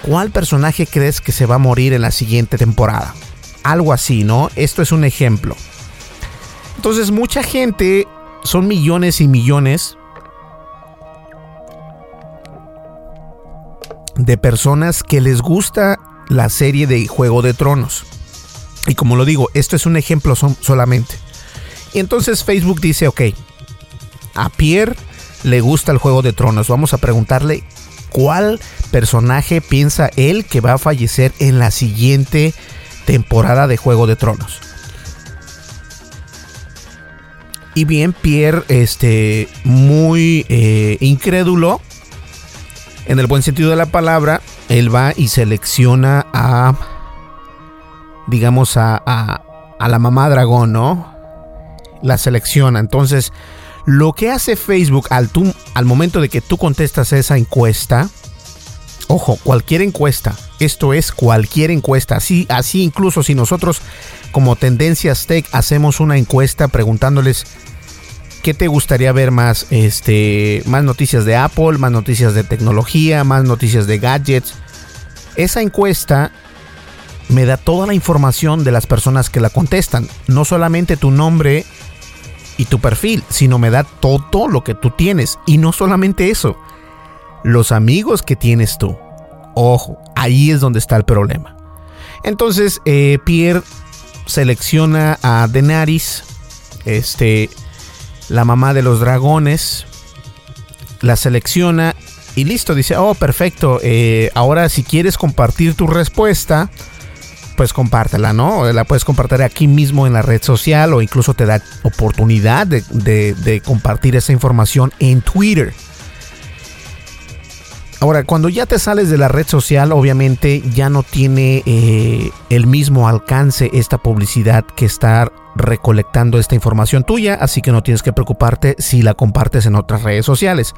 ¿cuál 0.03 0.31
personaje 0.31 0.85
crees 0.85 1.21
que 1.21 1.31
se 1.31 1.45
va 1.45 1.55
a 1.55 1.59
morir 1.59 1.93
en 1.93 2.01
la 2.01 2.11
siguiente 2.11 2.57
temporada? 2.57 3.15
Algo 3.63 3.93
así, 3.93 4.23
¿no? 4.23 4.49
Esto 4.55 4.81
es 4.81 4.91
un 4.91 5.05
ejemplo. 5.05 5.55
Entonces 6.75 7.11
mucha 7.11 7.43
gente, 7.43 8.07
son 8.43 8.67
millones 8.67 9.21
y 9.21 9.27
millones 9.27 9.97
de 14.15 14.37
personas 14.37 15.03
que 15.03 15.21
les 15.21 15.41
gusta 15.41 15.99
la 16.29 16.49
serie 16.49 16.87
de 16.87 17.07
Juego 17.07 17.41
de 17.41 17.53
Tronos. 17.53 18.05
Y 18.87 18.95
como 18.95 19.15
lo 19.15 19.25
digo, 19.25 19.49
esto 19.53 19.75
es 19.75 19.85
un 19.85 19.97
ejemplo 19.97 20.35
solamente. 20.35 21.15
Y 21.93 21.99
entonces 21.99 22.43
Facebook 22.43 22.81
dice, 22.81 23.07
ok, 23.07 23.21
a 24.35 24.49
Pierre 24.49 24.95
le 25.43 25.61
gusta 25.61 25.91
el 25.91 25.97
Juego 25.97 26.21
de 26.21 26.33
Tronos. 26.33 26.67
Vamos 26.67 26.93
a 26.93 26.97
preguntarle 26.97 27.63
cuál 28.09 28.59
personaje 28.91 29.61
piensa 29.61 30.09
él 30.15 30.45
que 30.45 30.61
va 30.61 30.73
a 30.73 30.77
fallecer 30.77 31.33
en 31.39 31.59
la 31.59 31.71
siguiente 31.71 32.53
temporada 33.05 33.67
de 33.67 33.77
Juego 33.77 34.07
de 34.07 34.15
Tronos. 34.15 34.59
Y 37.75 37.85
bien, 37.85 38.13
Pierre, 38.13 38.63
este, 38.67 39.49
muy 39.63 40.45
eh, 40.47 40.97
incrédulo, 40.99 41.81
en 43.05 43.19
el 43.19 43.27
buen 43.27 43.43
sentido 43.43 43.69
de 43.69 43.75
la 43.75 43.87
palabra, 43.87 44.41
él 44.69 44.93
va 44.93 45.13
y 45.15 45.27
selecciona 45.27 46.25
a, 46.33 46.73
digamos, 48.27 48.77
a, 48.77 48.95
a 49.83 49.87
la 49.89 49.99
mamá 49.99 50.29
dragón, 50.29 50.71
¿no? 50.71 51.13
La 52.01 52.17
selecciona. 52.17 52.79
Entonces, 52.79 53.33
lo 53.85 54.13
que 54.13 54.31
hace 54.31 54.55
Facebook 54.55 55.07
al, 55.09 55.29
al 55.73 55.85
momento 55.85 56.21
de 56.21 56.29
que 56.29 56.41
tú 56.41 56.57
contestas 56.57 57.11
esa 57.11 57.37
encuesta, 57.37 58.09
ojo, 59.07 59.37
cualquier 59.43 59.81
encuesta, 59.81 60.35
esto 60.59 60.93
es 60.93 61.11
cualquier 61.11 61.71
encuesta, 61.71 62.15
así, 62.15 62.45
así 62.49 62.81
incluso 62.81 63.23
si 63.23 63.35
nosotros 63.35 63.81
como 64.31 64.55
Tendencias 64.55 65.25
Tech 65.27 65.47
hacemos 65.51 65.99
una 65.99 66.17
encuesta 66.17 66.69
preguntándoles 66.69 67.45
qué 68.43 68.53
te 68.53 68.67
gustaría 68.67 69.11
ver 69.13 69.31
más, 69.31 69.67
este, 69.71 70.61
más 70.65 70.83
noticias 70.83 71.23
de 71.23 71.37
Apple, 71.37 71.77
más 71.77 71.91
noticias 71.91 72.33
de 72.33 72.43
tecnología, 72.43 73.23
más 73.23 73.45
noticias 73.45 73.87
de 73.87 73.97
gadgets. 73.99 74.53
Esa 75.35 75.61
encuesta 75.61 76.31
me 77.29 77.45
da 77.45 77.55
toda 77.55 77.87
la 77.87 77.93
información 77.93 78.65
de 78.65 78.73
las 78.73 78.85
personas 78.85 79.29
que 79.29 79.39
la 79.39 79.49
contestan, 79.49 80.09
no 80.27 80.43
solamente 80.43 80.97
tu 80.97 81.09
nombre 81.09 81.65
y 82.57 82.65
tu 82.65 82.79
perfil, 82.79 83.23
sino 83.29 83.59
me 83.59 83.69
da 83.69 83.85
todo 83.85 84.49
lo 84.49 84.61
que 84.61 84.75
tú 84.75 84.91
tienes. 84.91 85.39
Y 85.47 85.57
no 85.57 85.71
solamente 85.71 86.29
eso, 86.29 86.57
los 87.43 87.71
amigos 87.71 88.23
que 88.23 88.35
tienes 88.35 88.77
tú. 88.77 88.97
Ojo, 89.55 89.97
ahí 90.17 90.51
es 90.51 90.59
donde 90.59 90.79
está 90.79 90.97
el 90.97 91.05
problema. 91.05 91.55
Entonces, 92.25 92.81
eh, 92.83 93.19
Pierre 93.23 93.61
selecciona 94.25 95.17
a 95.23 95.47
Denaris, 95.49 96.23
este, 96.83 97.49
la 98.29 98.45
mamá 98.45 98.73
de 98.73 98.81
los 98.81 98.99
dragones, 98.99 99.85
la 101.01 101.15
selecciona 101.15 101.95
y 102.35 102.45
listo, 102.45 102.73
dice, 102.73 102.97
oh, 102.97 103.13
perfecto, 103.13 103.79
eh, 103.83 104.31
ahora 104.33 104.67
si 104.69 104.83
quieres 104.83 105.17
compartir 105.17 105.75
tu 105.75 105.85
respuesta, 105.85 106.69
pues 107.55 107.73
compártela, 107.73 108.33
¿no? 108.33 108.71
La 108.71 108.83
puedes 108.85 109.05
compartir 109.05 109.43
aquí 109.43 109.67
mismo 109.67 110.07
en 110.07 110.13
la 110.13 110.23
red 110.23 110.41
social 110.41 110.93
o 110.93 111.01
incluso 111.01 111.35
te 111.35 111.45
da 111.45 111.61
oportunidad 111.83 112.65
de, 112.65 113.61
compartir 113.63 114.15
esa 114.15 114.31
información 114.31 114.91
en 114.99 115.21
Twitter. 115.21 115.73
Ahora, 117.99 118.23
cuando 118.23 118.49
ya 118.49 118.65
te 118.65 118.79
sales 118.79 119.09
de 119.09 119.17
la 119.17 119.29
red 119.29 119.47
social, 119.47 119.91
obviamente 119.91 120.61
ya 120.73 120.89
no 120.89 121.03
tiene 121.03 121.63
eh, 121.65 122.31
el 122.49 122.67
mismo 122.67 123.07
alcance 123.07 123.69
esta 123.73 123.97
publicidad 123.97 124.65
que 124.65 124.85
estar 124.85 125.31
recolectando 125.55 126.37
esta 126.37 126.55
información 126.55 127.03
tuya, 127.03 127.35
así 127.35 127.61
que 127.61 127.71
no 127.71 127.83
tienes 127.83 128.03
que 128.03 128.13
preocuparte 128.13 128.75
si 128.79 129.01
la 129.01 129.13
compartes 129.13 129.65
en 129.65 129.75
otras 129.75 130.03
redes 130.03 130.25
sociales. 130.25 130.73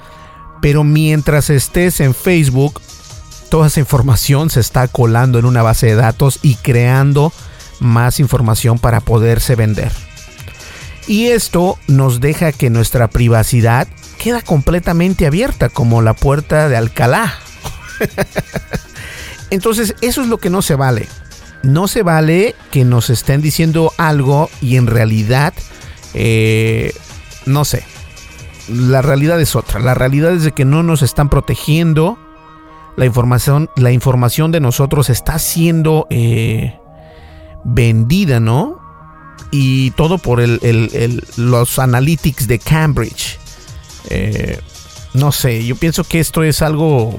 Pero 0.62 0.84
mientras 0.84 1.50
estés 1.50 2.00
en 2.00 2.14
Facebook, 2.14 2.80
toda 3.50 3.68
esa 3.68 3.80
información 3.80 4.50
se 4.50 4.60
está 4.60 4.88
colando 4.88 5.40
en 5.40 5.46
una 5.46 5.64
base 5.64 5.88
de 5.88 5.96
datos 5.96 6.40
y 6.42 6.56
creando 6.56 7.32
más 7.80 8.20
información 8.20 8.80
para 8.80 9.02
poderse 9.02 9.56
vender. 9.56 9.92
Y 11.08 11.28
esto 11.28 11.78
nos 11.88 12.20
deja 12.20 12.52
que 12.52 12.70
nuestra 12.70 13.08
privacidad 13.08 13.88
queda 14.16 14.42
completamente 14.42 15.28
abierta 15.28 15.70
como 15.70 16.02
la 16.02 16.14
puerta 16.14 16.70
de 16.70 16.78
Alcalá. 16.78 17.34
Entonces 19.50 19.96
eso 20.02 20.22
es 20.22 20.28
lo 20.28 20.38
que 20.38 20.50
no 20.50 20.62
se 20.62 20.76
vale. 20.76 21.08
No 21.64 21.88
se 21.88 22.04
vale 22.04 22.56
que 22.72 22.86
nos 22.86 23.10
estén 23.10 23.42
diciendo 23.42 23.92
algo 23.98 24.50
y 24.62 24.78
en 24.78 24.88
realidad, 24.88 25.54
eh, 26.14 26.94
no 27.46 27.66
sé, 27.66 27.84
la 28.68 29.02
realidad 29.02 29.40
es 29.42 29.56
otra. 29.56 29.80
La 29.80 29.94
realidad 29.94 30.34
es 30.34 30.44
de 30.44 30.52
que 30.52 30.66
no 30.66 30.84
nos 30.84 31.02
están 31.02 31.30
protegiendo. 31.30 32.20
La 32.98 33.06
información, 33.06 33.70
la 33.76 33.92
información 33.92 34.52
de 34.52 34.60
nosotros 34.60 35.10
está 35.10 35.40
siendo 35.40 36.08
eh, 36.10 36.80
vendida, 37.64 38.40
¿no? 38.40 38.80
Y 39.52 39.92
todo 39.92 40.18
por 40.18 40.42
los 41.38 41.80
analytics 41.80 42.48
de 42.48 42.60
Cambridge. 42.60 43.40
Eh, 44.10 44.60
no 45.14 45.32
sé, 45.32 45.66
yo 45.66 45.76
pienso 45.76 46.04
que 46.04 46.20
esto 46.20 46.44
es 46.44 46.62
algo 46.62 47.18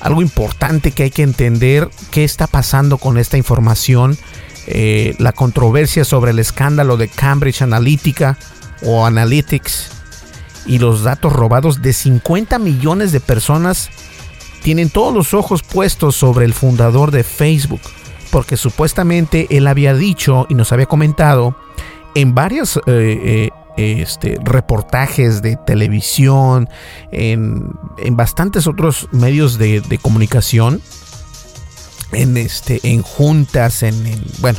algo 0.00 0.22
importante 0.22 0.92
que 0.92 1.04
hay 1.04 1.10
que 1.10 1.22
entender 1.22 1.90
qué 2.10 2.24
está 2.24 2.46
pasando 2.46 2.98
con 2.98 3.18
esta 3.18 3.36
información, 3.36 4.16
eh, 4.66 5.16
la 5.18 5.32
controversia 5.32 6.04
sobre 6.04 6.30
el 6.30 6.38
escándalo 6.38 6.96
de 6.96 7.08
Cambridge 7.08 7.62
Analytica 7.62 8.38
o 8.82 9.04
Analytics 9.06 9.90
y 10.66 10.78
los 10.78 11.02
datos 11.02 11.32
robados 11.32 11.82
de 11.82 11.92
50 11.92 12.58
millones 12.58 13.10
de 13.10 13.20
personas 13.20 13.90
tienen 14.62 14.90
todos 14.90 15.14
los 15.14 15.34
ojos 15.34 15.62
puestos 15.62 16.14
sobre 16.14 16.44
el 16.44 16.52
fundador 16.52 17.10
de 17.10 17.24
Facebook, 17.24 17.80
porque 18.30 18.56
supuestamente 18.56 19.46
él 19.50 19.66
había 19.66 19.94
dicho 19.94 20.46
y 20.48 20.54
nos 20.54 20.72
había 20.72 20.86
comentado 20.86 21.56
en 22.14 22.34
varios 22.34 22.76
eh, 22.76 22.80
eh, 22.86 23.50
este, 23.78 24.38
reportajes 24.42 25.40
de 25.40 25.56
televisión, 25.56 26.68
en, 27.12 27.70
bastantes 28.10 28.66
otros 28.66 29.08
medios 29.12 29.56
de, 29.56 29.98
comunicación, 30.02 30.82
en, 32.12 32.36
este, 32.36 32.80
en 32.82 33.02
juntas, 33.02 33.84
en, 33.84 33.96
bueno, 34.40 34.58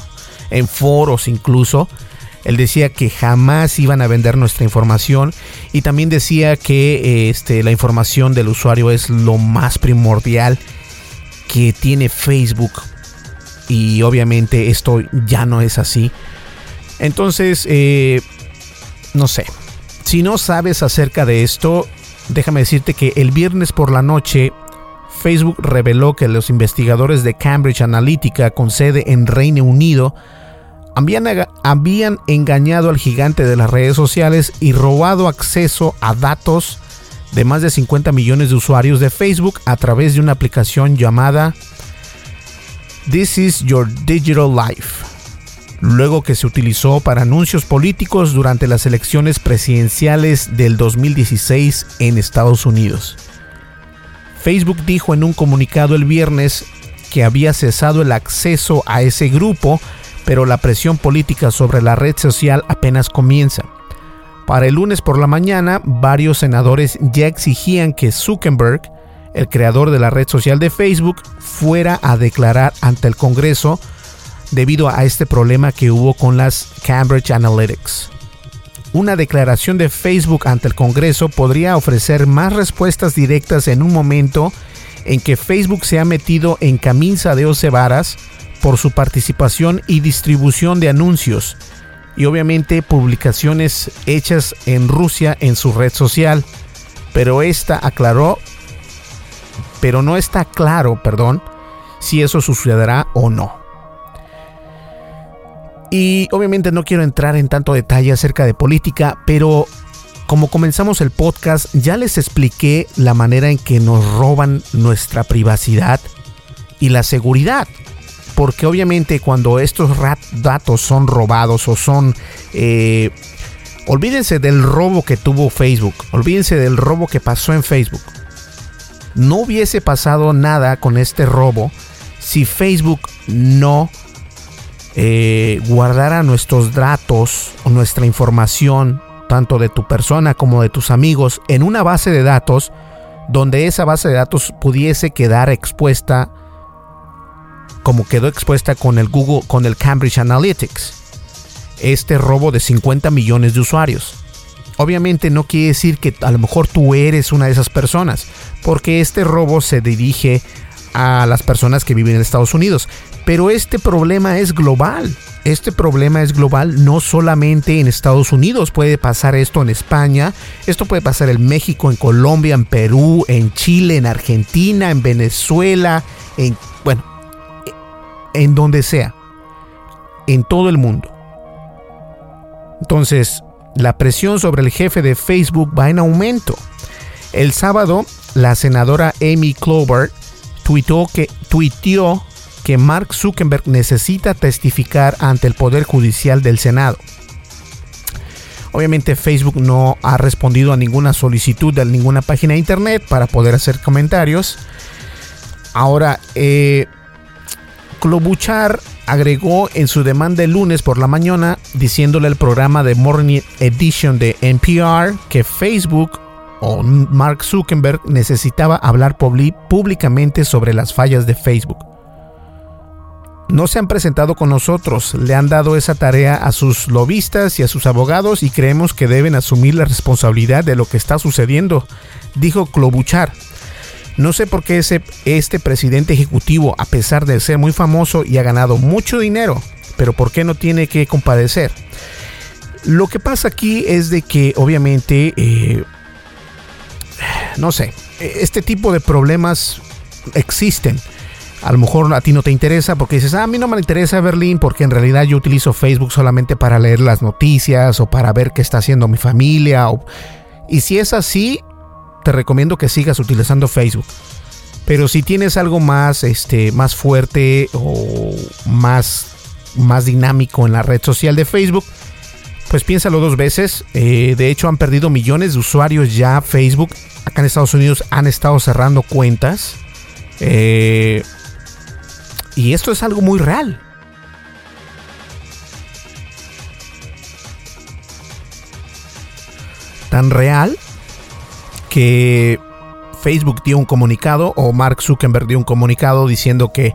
en 0.49 0.67
foros 0.67 1.27
incluso. 1.27 1.89
Él 2.45 2.55
decía 2.55 2.87
que 2.87 3.09
jamás 3.09 3.77
iban 3.77 4.01
a 4.01 4.07
vender 4.07 4.37
nuestra 4.37 4.63
información 4.63 5.33
y 5.73 5.81
también 5.81 6.07
decía 6.07 6.55
que 6.55 7.29
este, 7.29 7.61
la 7.63 7.71
información 7.71 8.33
del 8.33 8.47
usuario 8.47 8.89
es 8.89 9.09
lo 9.09 9.37
más 9.37 9.77
primordial 9.77 10.57
que 11.49 11.73
tiene 11.73 12.07
Facebook. 12.07 12.71
Y 13.67 14.01
obviamente 14.03 14.69
esto 14.69 15.01
ya 15.27 15.45
no 15.45 15.59
es 15.59 15.77
así. 15.77 16.11
Entonces, 16.99 17.67
eh, 17.69 18.21
no 19.13 19.27
sé. 19.27 19.45
Si 20.03 20.23
no 20.23 20.37
sabes 20.37 20.83
acerca 20.83 21.25
de 21.25 21.43
esto, 21.43 21.85
déjame 22.29 22.61
decirte 22.61 22.93
que 22.93 23.13
el 23.15 23.31
viernes 23.31 23.71
por 23.71 23.91
la 23.91 24.01
noche 24.01 24.51
Facebook 25.19 25.57
reveló 25.59 26.15
que 26.15 26.27
los 26.27 26.49
investigadores 26.49 27.23
de 27.23 27.33
Cambridge 27.33 27.81
Analytica 27.81 28.51
con 28.51 28.71
sede 28.71 29.11
en 29.11 29.27
Reino 29.27 29.63
Unido 29.63 30.15
habían, 30.95 32.17
engañado 32.27 32.89
al 32.89 32.97
gigante 32.97 33.45
de 33.45 33.55
las 33.55 33.69
redes 33.69 33.95
sociales 33.95 34.53
y 34.59 34.73
robado 34.73 35.27
acceso 35.27 35.95
a 36.01 36.13
datos 36.15 36.79
de 37.33 37.45
más 37.45 37.61
de 37.61 37.69
50 37.69 38.11
millones 38.11 38.49
de 38.49 38.55
usuarios 38.55 38.99
de 38.99 39.09
Facebook 39.09 39.61
a 39.65 39.75
través 39.75 40.15
de 40.15 40.19
una 40.19 40.31
aplicación 40.33 40.97
llamada 40.97 41.53
This 43.09 43.37
is 43.37 43.59
Your 43.59 43.87
Digital 44.05 44.53
Life 44.55 45.08
luego 45.81 46.21
que 46.21 46.35
se 46.35 46.47
utilizó 46.47 46.99
para 46.99 47.21
anuncios 47.21 47.65
políticos 47.65 48.33
durante 48.33 48.67
las 48.67 48.85
elecciones 48.85 49.39
presidenciales 49.39 50.57
del 50.57 50.77
2016 50.77 51.85
en 51.99 52.17
Estados 52.17 52.65
Unidos. 52.65 53.17
Facebook 54.41 54.77
dijo 54.85 55.13
en 55.13 55.23
un 55.23 55.33
comunicado 55.33 55.95
el 55.95 56.05
viernes 56.05 56.65
que 57.11 57.23
había 57.23 57.53
cesado 57.53 58.01
el 58.01 58.11
acceso 58.11 58.83
a 58.85 59.01
ese 59.01 59.29
grupo, 59.29 59.81
pero 60.25 60.45
la 60.45 60.57
presión 60.57 60.97
política 60.97 61.51
sobre 61.51 61.81
la 61.81 61.95
red 61.95 62.15
social 62.17 62.63
apenas 62.67 63.09
comienza. 63.09 63.63
Para 64.45 64.67
el 64.67 64.75
lunes 64.75 65.01
por 65.01 65.19
la 65.19 65.27
mañana, 65.27 65.81
varios 65.83 66.39
senadores 66.39 66.97
ya 67.01 67.27
exigían 67.27 67.93
que 67.93 68.11
Zuckerberg, 68.11 68.81
el 69.33 69.47
creador 69.47 69.91
de 69.91 69.99
la 69.99 70.09
red 70.09 70.27
social 70.27 70.57
de 70.57 70.69
Facebook, 70.69 71.21
fuera 71.39 71.99
a 72.01 72.17
declarar 72.17 72.73
ante 72.81 73.07
el 73.07 73.15
Congreso 73.15 73.79
debido 74.51 74.89
a 74.89 75.03
este 75.03 75.25
problema 75.25 75.71
que 75.71 75.91
hubo 75.91 76.13
con 76.13 76.37
las 76.37 76.67
Cambridge 76.85 77.31
Analytics. 77.31 78.09
Una 78.91 79.15
declaración 79.15 79.77
de 79.77 79.89
Facebook 79.89 80.47
ante 80.47 80.67
el 80.67 80.75
Congreso 80.75 81.29
podría 81.29 81.77
ofrecer 81.77 82.25
más 82.25 82.53
respuestas 82.53 83.13
directas 83.13 83.67
en 83.67 83.83
un 83.83 83.93
momento 83.93 84.51
en 85.05 85.19
que 85.19 85.37
Facebook 85.37 85.85
se 85.85 85.99
ha 85.99 86.05
metido 86.05 86.57
en 86.59 86.77
camisa 86.77 87.35
de 87.35 87.69
varas 87.69 88.17
por 88.61 88.77
su 88.77 88.91
participación 88.91 89.81
y 89.87 89.99
distribución 89.99 90.79
de 90.79 90.89
anuncios 90.89 91.55
y 92.17 92.25
obviamente 92.25 92.81
publicaciones 92.81 93.91
hechas 94.05 94.55
en 94.65 94.87
Rusia 94.87 95.37
en 95.39 95.55
su 95.55 95.71
red 95.71 95.93
social. 95.93 96.43
Pero 97.13 97.41
esta 97.41 97.79
aclaró, 97.81 98.39
pero 99.79 100.01
no 100.01 100.17
está 100.17 100.45
claro, 100.45 101.01
perdón, 101.01 101.41
si 101.99 102.21
eso 102.21 102.41
sucederá 102.41 103.07
o 103.13 103.29
no. 103.29 103.58
Y 105.91 106.27
obviamente 106.31 106.71
no 106.71 106.83
quiero 106.83 107.03
entrar 107.03 107.35
en 107.35 107.49
tanto 107.49 107.73
detalle 107.73 108.11
acerca 108.11 108.45
de 108.45 108.53
política, 108.53 109.19
pero 109.25 109.67
como 110.27 110.47
comenzamos 110.47 111.01
el 111.01 111.09
podcast, 111.09 111.73
ya 111.73 111.97
les 111.97 112.19
expliqué 112.19 112.85
la 112.95 113.15
manera 113.15 113.49
en 113.49 113.57
que 113.57 113.79
nos 113.79 114.05
roban 114.13 114.61
nuestra 114.73 115.23
privacidad 115.23 115.99
y 116.79 116.89
la 116.89 117.01
seguridad. 117.01 117.67
Porque 118.35 118.67
obviamente 118.67 119.19
cuando 119.19 119.59
estos 119.59 119.97
datos 120.33 120.81
son 120.81 121.07
robados 121.07 121.67
o 121.67 121.75
son... 121.75 122.15
Eh, 122.53 123.09
olvídense 123.87 124.37
del 124.37 124.61
robo 124.61 125.01
que 125.01 125.17
tuvo 125.17 125.49
Facebook, 125.49 125.95
olvídense 126.11 126.55
del 126.55 126.77
robo 126.77 127.07
que 127.07 127.19
pasó 127.19 127.53
en 127.53 127.63
Facebook. 127.63 128.03
No 129.15 129.37
hubiese 129.37 129.81
pasado 129.81 130.33
nada 130.33 130.77
con 130.77 130.99
este 130.99 131.25
robo 131.25 131.71
si 132.19 132.45
Facebook 132.45 132.99
no 133.25 133.89
eh, 135.01 135.61
guardara 135.69 136.23
nuestros 136.23 136.73
datos 136.73 137.53
nuestra 137.63 138.05
información, 138.05 139.01
tanto 139.29 139.57
de 139.57 139.69
tu 139.69 139.87
persona 139.87 140.33
como 140.33 140.61
de 140.61 140.67
tus 140.67 140.91
amigos, 140.91 141.41
en 141.47 141.63
una 141.63 141.83
base 141.83 142.11
de 142.11 142.21
datos 142.21 142.73
donde 143.29 143.65
esa 143.65 143.85
base 143.85 144.09
de 144.09 144.15
datos 144.15 144.53
pudiese 144.59 145.11
quedar 145.11 145.49
expuesta 145.49 146.33
como 147.81 148.05
quedó 148.05 148.27
expuesta 148.27 148.75
con 148.75 148.97
el 148.97 149.07
Google, 149.07 149.47
con 149.47 149.65
el 149.65 149.77
Cambridge 149.77 150.17
Analytics. 150.17 150.93
Este 151.79 152.17
robo 152.17 152.51
de 152.51 152.59
50 152.59 153.09
millones 153.09 153.53
de 153.53 153.61
usuarios. 153.61 154.15
Obviamente 154.75 155.29
no 155.29 155.45
quiere 155.45 155.67
decir 155.67 155.97
que 155.97 156.13
a 156.21 156.31
lo 156.31 156.39
mejor 156.39 156.67
tú 156.67 156.93
eres 156.93 157.31
una 157.31 157.45
de 157.45 157.53
esas 157.53 157.69
personas, 157.69 158.27
porque 158.63 158.99
este 158.99 159.23
robo 159.23 159.61
se 159.61 159.79
dirige 159.79 160.41
a 160.93 161.25
las 161.25 161.41
personas 161.43 161.85
que 161.85 161.93
viven 161.93 162.15
en 162.15 162.21
Estados 162.21 162.53
Unidos. 162.53 162.89
Pero 163.25 163.49
este 163.49 163.79
problema 163.79 164.39
es 164.39 164.53
global. 164.53 165.15
Este 165.45 165.71
problema 165.71 166.21
es 166.21 166.33
global 166.33 166.83
no 166.83 166.99
solamente 166.99 167.79
en 167.79 167.87
Estados 167.87 168.33
Unidos, 168.33 168.71
puede 168.71 168.97
pasar 168.97 169.35
esto 169.35 169.61
en 169.61 169.69
España, 169.69 170.33
esto 170.67 170.85
puede 170.85 171.01
pasar 171.01 171.29
en 171.29 171.47
México, 171.47 171.89
en 171.89 171.95
Colombia, 171.95 172.53
en 172.55 172.65
Perú, 172.65 173.23
en 173.29 173.53
Chile, 173.53 173.95
en 173.95 174.05
Argentina, 174.05 174.91
en 174.91 175.01
Venezuela, 175.01 176.03
en 176.37 176.57
bueno, 176.83 177.03
en 178.33 178.53
donde 178.53 178.83
sea, 178.83 179.15
en 180.27 180.43
todo 180.43 180.67
el 180.67 180.77
mundo. 180.77 181.09
Entonces, 182.81 183.41
la 183.75 183.97
presión 183.97 184.39
sobre 184.39 184.61
el 184.61 184.71
jefe 184.71 185.01
de 185.01 185.15
Facebook 185.15 185.77
va 185.77 185.89
en 185.89 185.99
aumento. 185.99 186.55
El 187.31 187.53
sábado, 187.53 188.05
la 188.33 188.55
senadora 188.55 189.13
Amy 189.21 189.53
Clover 189.53 190.11
tuiteó 190.63 191.07
que, 191.11 191.29
tuiteó 191.47 192.23
que 192.63 192.77
Mark 192.77 193.13
Zuckerberg 193.13 193.67
necesita 193.67 194.33
testificar 194.33 195.15
ante 195.19 195.47
el 195.47 195.53
Poder 195.53 195.83
Judicial 195.83 196.41
del 196.41 196.59
Senado. 196.59 196.97
Obviamente 198.71 199.15
Facebook 199.15 199.55
no 199.57 199.97
ha 200.03 200.17
respondido 200.17 200.73
a 200.73 200.77
ninguna 200.77 201.13
solicitud 201.13 201.73
de 201.73 201.85
ninguna 201.85 202.21
página 202.21 202.53
de 202.53 202.59
internet 202.59 203.03
para 203.09 203.27
poder 203.27 203.55
hacer 203.55 203.79
comentarios. 203.79 204.57
Ahora, 205.73 206.19
eh, 206.35 206.87
agregó 209.07 209.69
en 209.73 209.87
su 209.87 210.03
demanda 210.03 210.43
el 210.43 210.51
lunes 210.51 210.83
por 210.83 210.97
la 210.99 211.07
mañana 211.07 211.57
diciéndole 211.73 212.27
al 212.27 212.35
programa 212.35 212.83
de 212.83 212.95
Morning 212.95 213.41
Edition 213.59 214.19
de 214.19 214.37
NPR 214.41 215.17
que 215.29 215.43
Facebook 215.43 216.19
o 216.61 216.83
Mark 216.83 217.43
Zuckerberg 217.43 218.01
necesitaba 218.05 218.75
hablar 218.75 219.17
públicamente 219.17 220.45
sobre 220.45 220.73
las 220.73 220.93
fallas 220.93 221.25
de 221.25 221.33
Facebook 221.33 221.77
no 223.49 223.67
se 223.67 223.79
han 223.79 223.87
presentado 223.87 224.35
con 224.35 224.49
nosotros, 224.49 225.15
le 225.15 225.33
han 225.33 225.49
dado 225.49 225.75
esa 225.75 225.95
tarea 225.95 226.35
a 226.35 226.51
sus 226.51 226.87
lobistas 226.87 227.59
y 227.59 227.63
a 227.63 227.67
sus 227.67 227.85
abogados 227.87 228.43
y 228.43 228.49
creemos 228.49 228.93
que 228.93 229.07
deben 229.07 229.35
asumir 229.35 229.75
la 229.75 229.85
responsabilidad 229.85 230.63
de 230.63 230.75
lo 230.75 230.85
que 230.85 230.97
está 230.97 231.19
sucediendo, 231.19 231.87
dijo 232.35 232.67
Klobuchar. 232.67 233.33
No 234.17 234.33
sé 234.33 234.47
por 234.47 234.63
qué 234.63 234.77
ese, 234.77 235.01
este 235.25 235.59
presidente 235.59 236.13
ejecutivo, 236.13 236.75
a 236.77 236.85
pesar 236.85 237.25
de 237.25 237.39
ser 237.39 237.57
muy 237.57 237.71
famoso 237.71 238.23
y 238.23 238.37
ha 238.37 238.43
ganado 238.43 238.77
mucho 238.77 239.17
dinero, 239.17 239.61
pero 239.97 240.13
por 240.13 240.31
qué 240.31 240.43
no 240.43 240.55
tiene 240.55 240.87
que 240.87 241.07
compadecer. 241.07 241.71
Lo 242.83 243.07
que 243.07 243.19
pasa 243.19 243.47
aquí 243.47 243.85
es 243.87 244.09
de 244.09 244.21
que 244.21 244.53
obviamente, 244.57 245.33
eh, 245.35 245.83
no 247.57 247.71
sé, 247.71 247.93
este 248.19 248.61
tipo 248.61 248.91
de 248.91 248.99
problemas 248.99 249.81
existen. 250.33 250.99
A 251.61 251.71
lo 251.73 251.77
mejor 251.77 252.13
a 252.13 252.21
ti 252.21 252.31
no 252.31 252.41
te 252.41 252.51
interesa 252.51 252.95
porque 252.95 253.17
dices, 253.17 253.33
ah, 253.33 253.43
a 253.43 253.47
mí 253.47 253.57
no 253.57 253.67
me 253.67 253.77
interesa 253.77 254.21
Berlín 254.21 254.59
porque 254.59 254.85
en 254.85 254.91
realidad 254.91 255.23
yo 255.23 255.35
utilizo 255.37 255.73
Facebook 255.73 256.11
solamente 256.11 256.55
para 256.55 256.79
leer 256.79 257.01
las 257.01 257.21
noticias 257.21 257.99
o 257.99 258.05
para 258.05 258.31
ver 258.31 258.51
qué 258.53 258.61
está 258.61 258.77
haciendo 258.77 259.07
mi 259.07 259.17
familia. 259.17 259.87
Y 260.69 260.81
si 260.81 260.99
es 260.99 261.11
así, 261.13 261.59
te 262.23 262.31
recomiendo 262.31 262.77
que 262.77 262.87
sigas 262.87 263.19
utilizando 263.19 263.67
Facebook. 263.67 264.05
Pero 264.85 265.07
si 265.07 265.21
tienes 265.21 265.57
algo 265.57 265.79
más, 265.79 266.23
este, 266.23 266.71
más 266.71 266.95
fuerte 266.95 267.69
o 267.73 268.33
más, 268.65 269.27
más 269.75 270.05
dinámico 270.05 270.65
en 270.65 270.71
la 270.71 270.81
red 270.81 271.01
social 271.03 271.35
de 271.35 271.45
Facebook, 271.45 271.83
pues 272.69 272.83
piénsalo 272.83 273.19
dos 273.19 273.35
veces. 273.35 273.83
Eh, 273.93 274.35
de 274.37 274.49
hecho, 274.49 274.67
han 274.67 274.77
perdido 274.77 275.09
millones 275.09 275.53
de 275.53 275.59
usuarios 275.59 276.15
ya 276.15 276.41
Facebook. 276.41 276.89
Acá 277.25 277.41
en 277.41 277.47
Estados 277.47 277.73
Unidos 277.73 278.03
han 278.09 278.27
estado 278.27 278.59
cerrando 278.59 279.01
cuentas. 279.01 279.75
Eh, 280.39 281.23
y 282.59 282.73
esto 282.73 282.91
es 282.91 283.03
algo 283.03 283.21
muy 283.21 283.39
real. 283.39 283.79
Tan 290.09 290.29
real 290.29 290.77
que 291.89 292.59
Facebook 293.21 293.63
dio 293.63 293.77
un 293.77 293.85
comunicado 293.85 294.51
o 294.57 294.73
Mark 294.73 295.01
Zuckerberg 295.01 295.47
dio 295.47 295.57
un 295.57 295.63
comunicado 295.63 296.27
diciendo 296.27 296.73
que, 296.73 296.93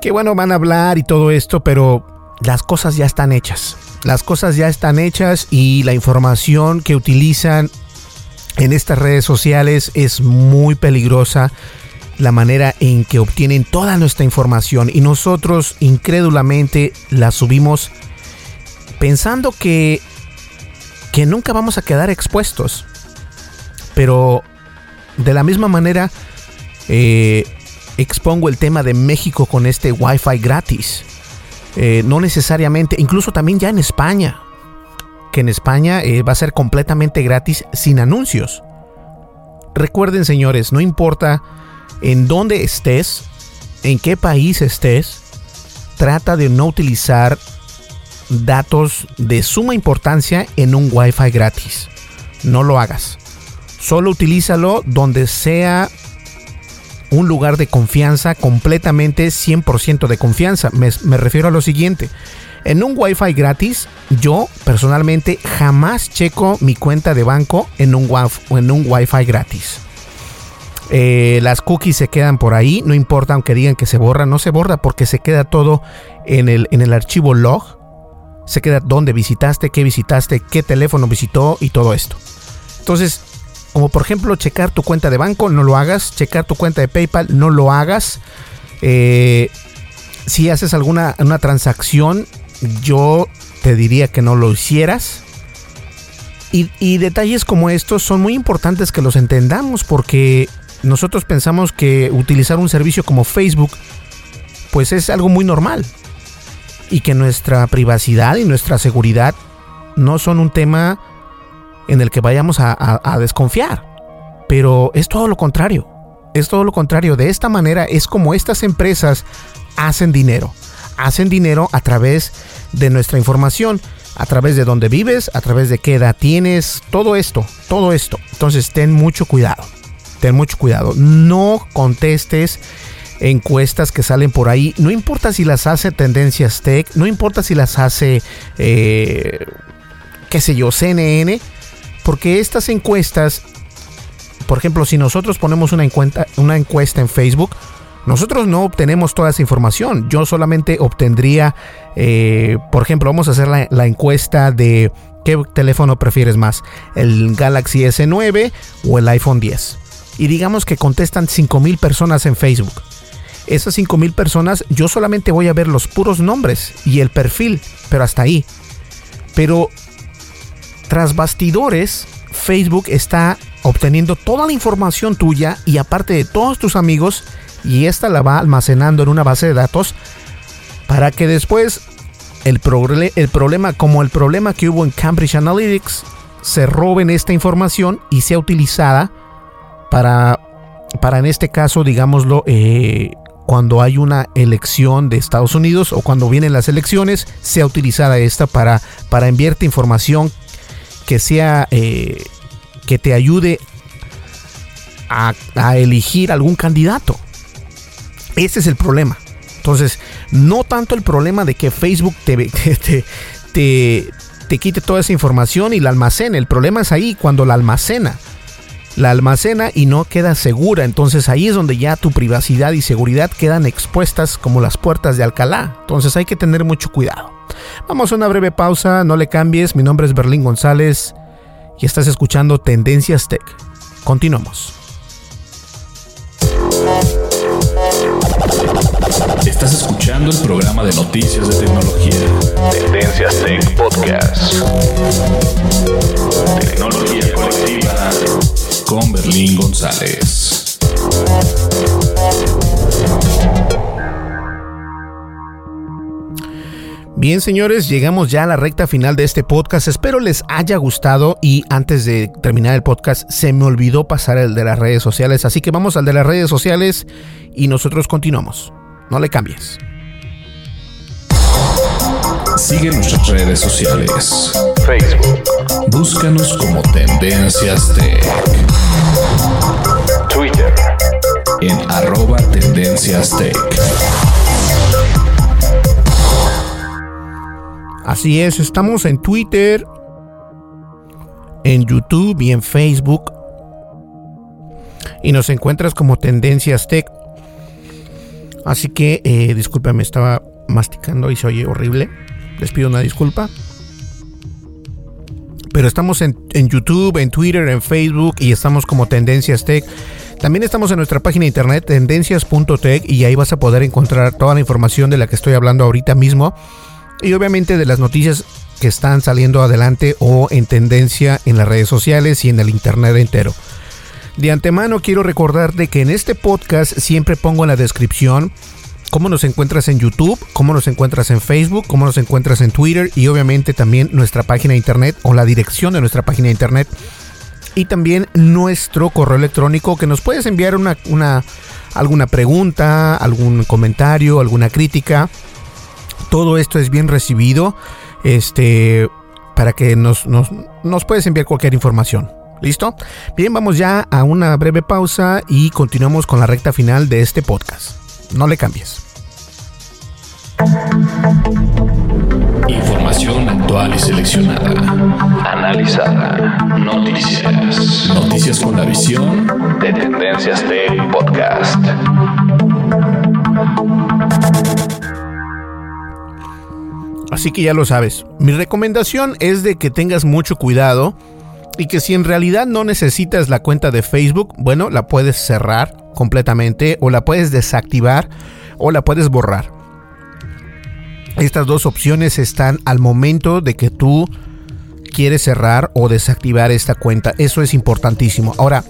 que 0.00 0.12
bueno, 0.12 0.36
van 0.36 0.52
a 0.52 0.54
hablar 0.54 0.98
y 0.98 1.02
todo 1.02 1.32
esto, 1.32 1.64
pero 1.64 2.06
las 2.40 2.62
cosas 2.62 2.94
ya 2.94 3.06
están 3.06 3.32
hechas. 3.32 3.76
Las 4.04 4.22
cosas 4.22 4.54
ya 4.54 4.68
están 4.68 5.00
hechas 5.00 5.48
y 5.50 5.82
la 5.82 5.94
información 5.94 6.80
que 6.80 6.94
utilizan 6.94 7.70
en 8.56 8.72
estas 8.72 8.98
redes 8.98 9.24
sociales 9.24 9.90
es 9.94 10.20
muy 10.20 10.76
peligrosa. 10.76 11.50
La 12.18 12.32
manera 12.32 12.74
en 12.80 13.04
que 13.04 13.18
obtienen 13.18 13.64
toda 13.64 13.96
nuestra 13.96 14.24
información 14.24 14.90
y 14.92 15.00
nosotros 15.00 15.76
incrédulamente 15.80 16.92
la 17.10 17.30
subimos 17.30 17.90
pensando 18.98 19.52
que, 19.52 20.00
que 21.12 21.26
nunca 21.26 21.52
vamos 21.52 21.76
a 21.78 21.82
quedar 21.82 22.10
expuestos. 22.10 22.84
Pero 23.94 24.42
de 25.16 25.34
la 25.34 25.42
misma 25.42 25.68
manera 25.68 26.10
eh, 26.88 27.44
expongo 27.96 28.48
el 28.48 28.58
tema 28.58 28.82
de 28.82 28.94
México 28.94 29.46
con 29.46 29.66
este 29.66 29.92
Wi-Fi 29.92 30.38
gratis. 30.38 31.04
Eh, 31.76 32.02
no 32.06 32.20
necesariamente, 32.20 32.96
incluso 32.98 33.32
también 33.32 33.58
ya 33.58 33.68
en 33.68 33.78
España, 33.78 34.40
que 35.32 35.40
en 35.40 35.48
España 35.48 36.02
eh, 36.02 36.22
va 36.22 36.32
a 36.32 36.36
ser 36.36 36.52
completamente 36.52 37.22
gratis 37.22 37.64
sin 37.72 37.98
anuncios. 37.98 38.62
Recuerden 39.74 40.24
señores, 40.24 40.72
no 40.72 40.80
importa 40.80 41.42
en 42.02 42.28
dónde 42.28 42.64
estés, 42.64 43.24
en 43.82 43.98
qué 43.98 44.16
país 44.16 44.62
estés, 44.62 45.20
trata 45.96 46.36
de 46.36 46.48
no 46.48 46.66
utilizar 46.66 47.38
datos 48.28 49.06
de 49.18 49.42
suma 49.42 49.74
importancia 49.74 50.46
en 50.56 50.74
un 50.74 50.88
Wi-Fi 50.92 51.30
gratis. 51.30 51.88
No 52.42 52.62
lo 52.62 52.78
hagas. 52.78 53.18
Solo 53.78 54.10
utilízalo 54.10 54.82
donde 54.86 55.26
sea 55.26 55.90
un 57.10 57.28
lugar 57.28 57.56
de 57.56 57.66
confianza, 57.66 58.34
completamente 58.34 59.28
100% 59.28 60.08
de 60.08 60.18
confianza. 60.18 60.70
Me, 60.72 60.90
refiero 61.16 61.48
a 61.48 61.50
lo 61.50 61.60
siguiente. 61.60 62.10
En 62.64 62.82
un 62.82 62.94
Wi-Fi 62.96 63.34
gratis, 63.34 63.88
yo 64.08 64.48
personalmente 64.64 65.38
jamás 65.58 66.10
checo 66.10 66.56
mi 66.60 66.74
cuenta 66.74 67.14
de 67.14 67.22
banco 67.22 67.68
en 67.78 67.94
un, 67.94 68.08
en 68.50 68.70
un 68.70 68.84
Wi-Fi 68.86 69.24
gratis. 69.24 69.80
Eh, 70.90 71.40
las 71.42 71.62
cookies 71.62 71.96
se 71.96 72.08
quedan 72.08 72.38
por 72.38 72.54
ahí, 72.54 72.82
no 72.84 72.94
importa 72.94 73.34
aunque 73.34 73.54
digan 73.54 73.74
que 73.74 73.86
se 73.86 73.96
borra, 73.96 74.26
no 74.26 74.38
se 74.38 74.50
borra 74.50 74.76
porque 74.76 75.06
se 75.06 75.18
queda 75.18 75.44
todo 75.44 75.82
en 76.26 76.48
el, 76.48 76.68
en 76.70 76.82
el 76.82 76.92
archivo 76.92 77.34
log. 77.34 77.78
Se 78.46 78.60
queda 78.60 78.80
dónde 78.80 79.14
visitaste, 79.14 79.70
qué 79.70 79.82
visitaste, 79.82 80.40
qué 80.40 80.62
teléfono 80.62 81.06
visitó 81.06 81.56
y 81.60 81.70
todo 81.70 81.94
esto. 81.94 82.16
Entonces, 82.80 83.22
como 83.72 83.88
por 83.88 84.02
ejemplo 84.02 84.36
checar 84.36 84.70
tu 84.70 84.82
cuenta 84.82 85.10
de 85.10 85.16
banco, 85.16 85.48
no 85.48 85.62
lo 85.62 85.76
hagas. 85.76 86.14
Checar 86.14 86.44
tu 86.44 86.54
cuenta 86.54 86.80
de 86.80 86.88
PayPal, 86.88 87.26
no 87.30 87.50
lo 87.50 87.72
hagas. 87.72 88.20
Eh, 88.82 89.50
si 90.26 90.50
haces 90.50 90.74
alguna 90.74 91.14
una 91.18 91.38
transacción, 91.38 92.26
yo 92.82 93.26
te 93.62 93.74
diría 93.74 94.08
que 94.08 94.22
no 94.22 94.36
lo 94.36 94.52
hicieras. 94.52 95.22
Y, 96.52 96.98
detalles 96.98 97.44
como 97.44 97.68
estos 97.68 98.04
son 98.04 98.20
muy 98.20 98.32
importantes 98.32 98.92
que 98.92 99.02
los 99.02 99.16
entendamos 99.16 99.82
porque 99.82 100.48
nosotros 100.84 101.24
pensamos 101.24 101.72
que 101.72 102.10
utilizar 102.12 102.58
un 102.58 102.68
servicio 102.68 103.02
como 103.04 103.24
Facebook 103.24 103.70
pues 104.70 104.92
es 104.92 105.08
algo 105.10 105.28
muy 105.28 105.44
normal 105.44 105.84
y 106.90 107.00
que 107.00 107.14
nuestra 107.14 107.66
privacidad 107.66 108.36
y 108.36 108.44
nuestra 108.44 108.78
seguridad 108.78 109.34
no 109.96 110.18
son 110.18 110.40
un 110.40 110.50
tema 110.50 110.98
en 111.88 112.00
el 112.00 112.10
que 112.10 112.20
vayamos 112.20 112.58
a, 112.58 113.16
desconfiar. 113.18 113.84
Pero 114.48 114.90
es 114.94 115.08
todo 115.08 115.28
lo 115.28 115.36
contrario. 115.36 115.86
Es 116.34 116.48
todo 116.48 116.64
lo 116.64 116.72
contrario. 116.72 117.16
De 117.16 117.28
esta 117.28 117.48
manera 117.48 117.84
es 117.84 118.06
como 118.06 118.34
estas 118.34 118.62
empresas 118.62 119.24
hacen 119.76 120.12
dinero. 120.12 120.52
Hacen 120.96 121.28
dinero 121.28 121.68
a 121.72 121.80
través 121.80 122.32
de 122.72 122.90
nuestra 122.90 123.18
información, 123.18 123.80
a 124.16 124.26
través 124.26 124.56
de 124.56 124.64
dónde 124.64 124.88
vives, 124.88 125.30
a 125.34 125.40
través 125.40 125.68
de 125.68 125.78
qué 125.78 125.94
edad 125.94 126.16
tienes, 126.18 126.82
todo 126.90 127.16
esto, 127.16 127.44
todo 127.68 127.92
esto. 127.92 128.18
Entonces 128.32 128.70
ten 128.72 128.92
mucho 128.92 129.26
cuidado. 129.26 129.64
Ten 130.24 130.34
mucho 130.34 130.56
cuidado. 130.56 130.94
No 130.96 131.68
contestes 131.74 132.58
encuestas 133.20 133.92
que 133.92 134.02
salen 134.02 134.30
por 134.30 134.48
ahí. 134.48 134.74
No 134.78 134.90
importa 134.90 135.34
si 135.34 135.44
las 135.44 135.66
hace 135.66 135.92
Tendencias 135.92 136.62
Tech, 136.62 136.88
no 136.94 137.06
importa 137.06 137.42
si 137.42 137.54
las 137.54 137.78
hace, 137.78 138.22
eh, 138.56 139.44
qué 140.30 140.40
sé 140.40 140.54
yo, 140.54 140.72
CNN 140.72 141.38
porque 142.04 142.40
estas 142.40 142.70
encuestas, 142.70 143.42
por 144.46 144.56
ejemplo, 144.56 144.86
si 144.86 144.96
nosotros 144.96 145.36
ponemos 145.36 145.72
una 145.72 145.84
encuesta, 145.84 146.26
una 146.38 146.56
encuesta 146.56 147.02
en 147.02 147.10
Facebook, 147.10 147.50
nosotros 148.06 148.46
no 148.46 148.64
obtenemos 148.64 149.12
toda 149.12 149.28
esa 149.28 149.42
información. 149.42 150.08
Yo 150.08 150.24
solamente 150.24 150.78
obtendría, 150.80 151.54
eh, 151.96 152.56
por 152.72 152.82
ejemplo, 152.82 153.10
vamos 153.10 153.28
a 153.28 153.32
hacer 153.32 153.46
la, 153.46 153.86
encuesta 153.86 154.52
de 154.52 154.90
qué 155.22 155.38
teléfono 155.52 155.98
prefieres 155.98 156.38
más, 156.38 156.62
el 156.94 157.36
Galaxy 157.36 157.80
S9 157.80 158.52
o 158.88 158.98
el 158.98 159.06
iPhone 159.08 159.38
10. 159.38 159.83
Y 160.18 160.26
digamos 160.26 160.64
que 160.64 160.76
contestan 160.76 161.26
5.000 161.26 161.78
personas 161.78 162.26
en 162.26 162.36
Facebook. 162.36 162.72
Esas 163.46 163.76
5.000 163.76 164.14
personas 164.14 164.64
yo 164.70 164.88
solamente 164.88 165.32
voy 165.32 165.48
a 165.48 165.52
ver 165.52 165.68
los 165.68 165.86
puros 165.86 166.20
nombres 166.20 166.72
y 166.84 167.00
el 167.00 167.10
perfil, 167.10 167.60
pero 167.90 168.04
hasta 168.04 168.22
ahí. 168.22 168.44
Pero 169.34 169.68
tras 170.88 171.16
bastidores, 171.16 172.06
Facebook 172.30 172.84
está 172.88 173.36
obteniendo 173.62 174.16
toda 174.16 174.46
la 174.46 174.52
información 174.52 175.16
tuya 175.16 175.58
y 175.64 175.78
aparte 175.78 176.14
de 176.14 176.24
todos 176.24 176.58
tus 176.58 176.76
amigos 176.76 177.24
y 177.64 177.86
esta 177.86 178.08
la 178.08 178.22
va 178.22 178.38
almacenando 178.38 179.02
en 179.02 179.08
una 179.08 179.22
base 179.22 179.46
de 179.46 179.54
datos 179.54 179.94
para 180.86 181.10
que 181.10 181.26
después 181.26 181.80
el, 182.44 182.60
el 183.16 183.28
problema 183.28 183.72
como 183.72 184.02
el 184.02 184.10
problema 184.10 184.52
que 184.52 184.68
hubo 184.68 184.84
en 184.84 184.90
Cambridge 184.90 185.34
Analytics 185.34 186.04
se 186.42 186.66
roben 186.66 187.08
esta 187.08 187.32
información 187.32 188.00
y 188.10 188.20
sea 188.20 188.38
utilizada 188.38 189.10
para, 189.94 190.40
para 191.00 191.20
en 191.20 191.26
este 191.26 191.50
caso, 191.50 191.84
digámoslo, 191.84 192.42
eh, 192.48 193.12
cuando 193.46 193.80
hay 193.80 193.96
una 193.96 194.26
elección 194.34 195.08
de 195.08 195.18
Estados 195.18 195.54
Unidos 195.54 195.92
o 195.92 196.00
cuando 196.00 196.28
vienen 196.28 196.52
las 196.52 196.68
elecciones, 196.68 197.28
sea 197.42 197.64
utilizada 197.64 198.18
esta 198.18 198.48
para, 198.48 198.82
para 199.08 199.28
enviarte 199.28 199.64
información 199.64 200.32
que 201.06 201.20
sea 201.20 201.68
eh, 201.70 202.24
que 202.88 202.98
te 202.98 203.14
ayude 203.14 203.60
a, 205.08 205.32
elegir 205.76 206.32
algún 206.32 206.56
candidato. 206.56 207.16
Ese 208.34 208.58
es 208.58 208.66
el 208.66 208.74
problema. 208.74 209.16
Entonces, 209.58 210.00
no 210.32 210.64
tanto 210.64 210.96
el 210.96 211.02
problema 211.02 211.44
de 211.44 211.54
que 211.54 211.70
Facebook 211.70 212.16
te, 212.24 212.48
te, 212.48 213.04
te, 213.52 214.10
te 214.48 214.58
quite 214.58 214.80
toda 214.80 214.98
esa 214.98 215.12
información 215.12 215.72
y 215.72 215.78
la 215.78 215.90
almacene. 215.90 216.36
El 216.36 216.48
problema 216.48 216.80
es 216.80 216.90
ahí 216.90 217.14
cuando 217.14 217.44
la 217.44 217.54
almacena 217.54 218.18
la 218.96 219.10
almacena 219.10 219.70
y 219.74 219.86
no 219.86 220.04
queda 220.04 220.34
segura. 220.34 220.84
Entonces 220.84 221.28
ahí 221.28 221.48
es 221.48 221.54
donde 221.54 221.76
ya 221.76 221.96
tu 221.96 222.10
privacidad 222.12 222.72
y 222.72 222.82
seguridad 222.82 223.30
quedan 223.30 223.66
expuestas 223.66 224.38
como 224.38 224.60
las 224.60 224.76
puertas 224.76 225.16
de 225.16 225.24
Alcalá. 225.24 225.76
Entonces 225.80 226.16
hay 226.16 226.24
que 226.24 226.36
tener 226.36 226.64
mucho 226.64 226.90
cuidado. 226.90 227.32
Vamos 227.88 228.12
a 228.12 228.14
una 228.14 228.28
breve 228.28 228.50
pausa, 228.50 229.04
no 229.04 229.16
le 229.16 229.28
cambies, 229.28 229.76
mi 229.76 229.82
nombre 229.82 230.06
es 230.06 230.14
Berlín 230.14 230.44
González 230.44 231.14
y 231.78 231.86
estás 231.86 232.06
escuchando 232.06 232.58
Tendencias 232.58 233.28
Tech. 233.28 233.42
Continuamos. 234.04 234.74
Estás 239.46 239.74
escuchando 239.74 240.30
el 240.30 240.38
programa 240.38 240.84
de 240.84 240.92
noticias 240.94 241.48
de 241.48 241.66
tecnología. 241.66 242.12
Tendencias 242.72 243.36
Tech 243.44 243.76
Podcast. 243.76 244.54
Tecnología 246.60 247.34
colectiva 247.34 247.92
con 248.86 249.12
Berlín 249.12 249.56
González. 249.56 250.78
Bien, 257.16 257.40
señores, 257.40 257.88
llegamos 257.88 258.30
ya 258.30 258.42
a 258.42 258.46
la 258.46 258.56
recta 258.56 258.86
final 258.86 259.16
de 259.16 259.24
este 259.24 259.44
podcast. 259.44 259.88
Espero 259.88 260.20
les 260.20 260.42
haya 260.48 260.76
gustado 260.76 261.38
y 261.40 261.64
antes 261.70 262.04
de 262.04 262.30
terminar 262.42 262.74
el 262.74 262.82
podcast 262.82 263.30
se 263.30 263.52
me 263.52 263.64
olvidó 263.64 264.08
pasar 264.08 264.38
el 264.38 264.54
de 264.54 264.64
las 264.64 264.78
redes 264.78 265.02
sociales, 265.02 265.44
así 265.44 265.60
que 265.60 265.70
vamos 265.70 265.96
al 265.96 266.04
de 266.04 266.12
las 266.12 266.26
redes 266.26 266.50
sociales 266.50 267.06
y 267.54 267.68
nosotros 267.68 268.08
continuamos. 268.08 268.72
No 269.10 269.20
le 269.20 269.28
cambies. 269.28 269.78
Sigue 272.56 272.90
nuestras 272.90 273.28
redes 273.28 273.60
sociales. 273.60 274.52
Facebook. 274.86 275.42
Búscanos 275.88 276.56
como 276.56 276.82
Tendencias 276.82 277.92
Tech. 277.94 278.22
Twitter. 280.28 280.72
En 281.60 281.78
arroba 281.90 282.36
Tendencias 282.52 283.36
Tech. 283.36 283.56
Así 288.04 288.40
es, 288.40 288.60
estamos 288.60 289.04
en 289.04 289.20
Twitter, 289.20 289.84
en 291.64 291.84
YouTube 291.84 292.40
y 292.40 292.52
en 292.52 292.62
Facebook. 292.62 293.32
Y 295.22 295.32
nos 295.32 295.48
encuentras 295.50 295.94
como 295.94 296.16
Tendencias 296.18 296.86
Tech. 296.86 297.06
Así 298.64 298.88
que, 298.88 299.20
eh, 299.24 299.54
discúlpame, 299.54 300.02
estaba 300.02 300.42
masticando 300.68 301.30
y 301.30 301.36
se 301.36 301.46
oye 301.46 301.66
horrible. 301.66 302.08
Les 302.64 302.72
pido 302.72 302.88
una 302.88 303.00
disculpa. 303.00 303.50
Pero 305.70 305.86
estamos 305.86 306.22
en, 306.22 306.34
en 306.54 306.70
YouTube, 306.70 307.18
en 307.18 307.28
Twitter, 307.28 307.68
en 307.68 307.82
Facebook 307.82 308.36
y 308.38 308.52
estamos 308.52 308.86
como 308.86 309.06
Tendencias 309.06 309.66
Tech. 309.66 309.84
También 310.40 310.62
estamos 310.62 310.90
en 310.90 310.96
nuestra 310.96 311.20
página 311.20 311.42
de 311.42 311.48
internet 311.48 311.84
tendencias.tech 311.84 313.04
y 313.04 313.26
ahí 313.26 313.34
vas 313.34 313.52
a 313.52 313.58
poder 313.58 313.82
encontrar 313.82 314.32
toda 314.38 314.54
la 314.54 314.60
información 314.60 315.10
de 315.10 315.18
la 315.18 315.26
que 315.26 315.34
estoy 315.34 315.52
hablando 315.52 315.84
ahorita 315.84 316.14
mismo 316.14 316.54
y 317.20 317.34
obviamente 317.34 317.76
de 317.76 317.84
las 317.84 317.98
noticias 317.98 318.44
que 318.80 318.88
están 318.88 319.20
saliendo 319.20 319.62
adelante 319.62 320.16
o 320.20 320.48
en 320.50 320.64
tendencia 320.64 321.42
en 321.44 321.58
las 321.58 321.68
redes 321.68 321.90
sociales 321.90 322.46
y 322.46 322.48
en 322.48 322.60
el 322.60 322.70
internet 322.70 323.14
entero. 323.16 323.52
De 324.38 324.50
antemano 324.50 325.00
quiero 325.00 325.22
recordarte 325.22 325.88
que 325.88 326.00
en 326.00 326.08
este 326.08 326.34
podcast 326.34 326.98
siempre 326.98 327.36
pongo 327.36 327.64
en 327.64 327.68
la 327.68 327.76
descripción 327.76 328.52
cómo 329.10 329.28
nos 329.28 329.44
encuentras 329.44 329.88
en 329.88 329.98
YouTube, 329.98 330.38
cómo 330.52 330.72
nos 330.72 330.86
encuentras 330.88 331.30
en 331.30 331.40
Facebook, 331.40 331.86
cómo 331.86 332.06
nos 332.06 332.18
encuentras 332.18 332.60
en 332.60 332.70
Twitter 332.70 333.10
y 333.14 333.28
obviamente 333.28 333.74
también 333.74 334.10
nuestra 334.12 334.42
página 334.42 334.72
de 334.72 334.78
internet 334.78 335.16
o 335.22 335.34
la 335.34 335.44
dirección 335.44 335.92
de 335.92 336.00
nuestra 336.00 336.22
página 336.22 336.46
de 336.46 336.52
internet 336.52 336.88
y 337.74 337.86
también 337.86 338.28
nuestro 338.34 339.10
correo 339.10 339.36
electrónico 339.36 339.96
que 339.96 340.06
nos 340.06 340.20
puedes 340.20 340.46
enviar 340.46 340.76
una, 340.76 340.96
una 341.06 341.44
alguna 341.94 342.26
pregunta, 342.26 343.16
algún 343.16 343.64
comentario, 343.64 344.40
alguna 344.40 344.70
crítica 344.70 345.28
todo 346.34 346.58
esto 346.58 346.78
es 346.78 346.90
bien 346.90 347.08
recibido. 347.08 347.76
Este, 348.24 349.08
para 349.54 349.72
que 349.72 349.94
nos, 349.96 350.26
nos, 350.26 350.48
nos 350.82 351.04
puedes 351.04 351.26
enviar 351.26 351.46
cualquier 351.46 351.74
información. 351.74 352.32
¿Listo? 352.60 352.96
Bien, 353.36 353.52
vamos 353.52 353.78
ya 353.78 354.00
a 354.10 354.24
una 354.24 354.56
breve 354.56 354.82
pausa 354.82 355.42
y 355.48 355.70
continuamos 355.70 356.26
con 356.26 356.40
la 356.40 356.46
recta 356.46 356.72
final 356.72 357.08
de 357.08 357.20
este 357.20 357.42
podcast. 357.42 358.03
No 358.34 358.48
le 358.48 358.56
cambies. 358.56 359.00
Información 362.68 363.48
actual 363.48 363.94
y 363.94 363.98
seleccionada. 364.00 364.70
Analizada. 365.52 366.58
Noticias. 366.78 368.08
Noticias 368.08 368.58
con 368.58 368.76
la 368.76 368.84
visión 368.84 369.78
de 369.80 369.92
Tendencias 369.92 370.64
Tech 370.64 371.10
Podcast. 371.12 371.76
Así 377.30 377.52
que 377.52 377.62
ya 377.62 377.72
lo 377.72 377.84
sabes. 377.84 378.26
Mi 378.40 378.50
recomendación 378.50 379.36
es 379.38 379.62
de 379.62 379.76
que 379.76 379.90
tengas 379.90 380.24
mucho 380.24 380.56
cuidado 380.56 381.16
y 381.78 381.86
que 381.86 382.00
si 382.00 382.14
en 382.14 382.24
realidad 382.24 382.66
no 382.66 382.82
necesitas 382.82 383.48
la 383.48 383.60
cuenta 383.60 383.92
de 383.92 384.02
Facebook, 384.02 384.54
bueno, 384.58 384.90
la 384.90 385.06
puedes 385.06 385.36
cerrar 385.36 386.03
completamente 386.14 386.98
o 387.00 387.10
la 387.10 387.24
puedes 387.24 387.50
desactivar 387.50 388.28
o 388.78 388.90
la 388.90 389.02
puedes 389.02 389.28
borrar. 389.28 389.72
Estas 391.36 391.66
dos 391.66 391.84
opciones 391.84 392.38
están 392.38 392.78
al 392.84 393.00
momento 393.00 393.60
de 393.60 393.74
que 393.74 393.90
tú 393.90 394.28
quieres 395.12 395.42
cerrar 395.42 395.90
o 395.94 396.08
desactivar 396.08 396.70
esta 396.70 396.94
cuenta. 396.94 397.34
Eso 397.38 397.62
es 397.62 397.74
importantísimo. 397.74 398.54
Ahora, 398.58 398.84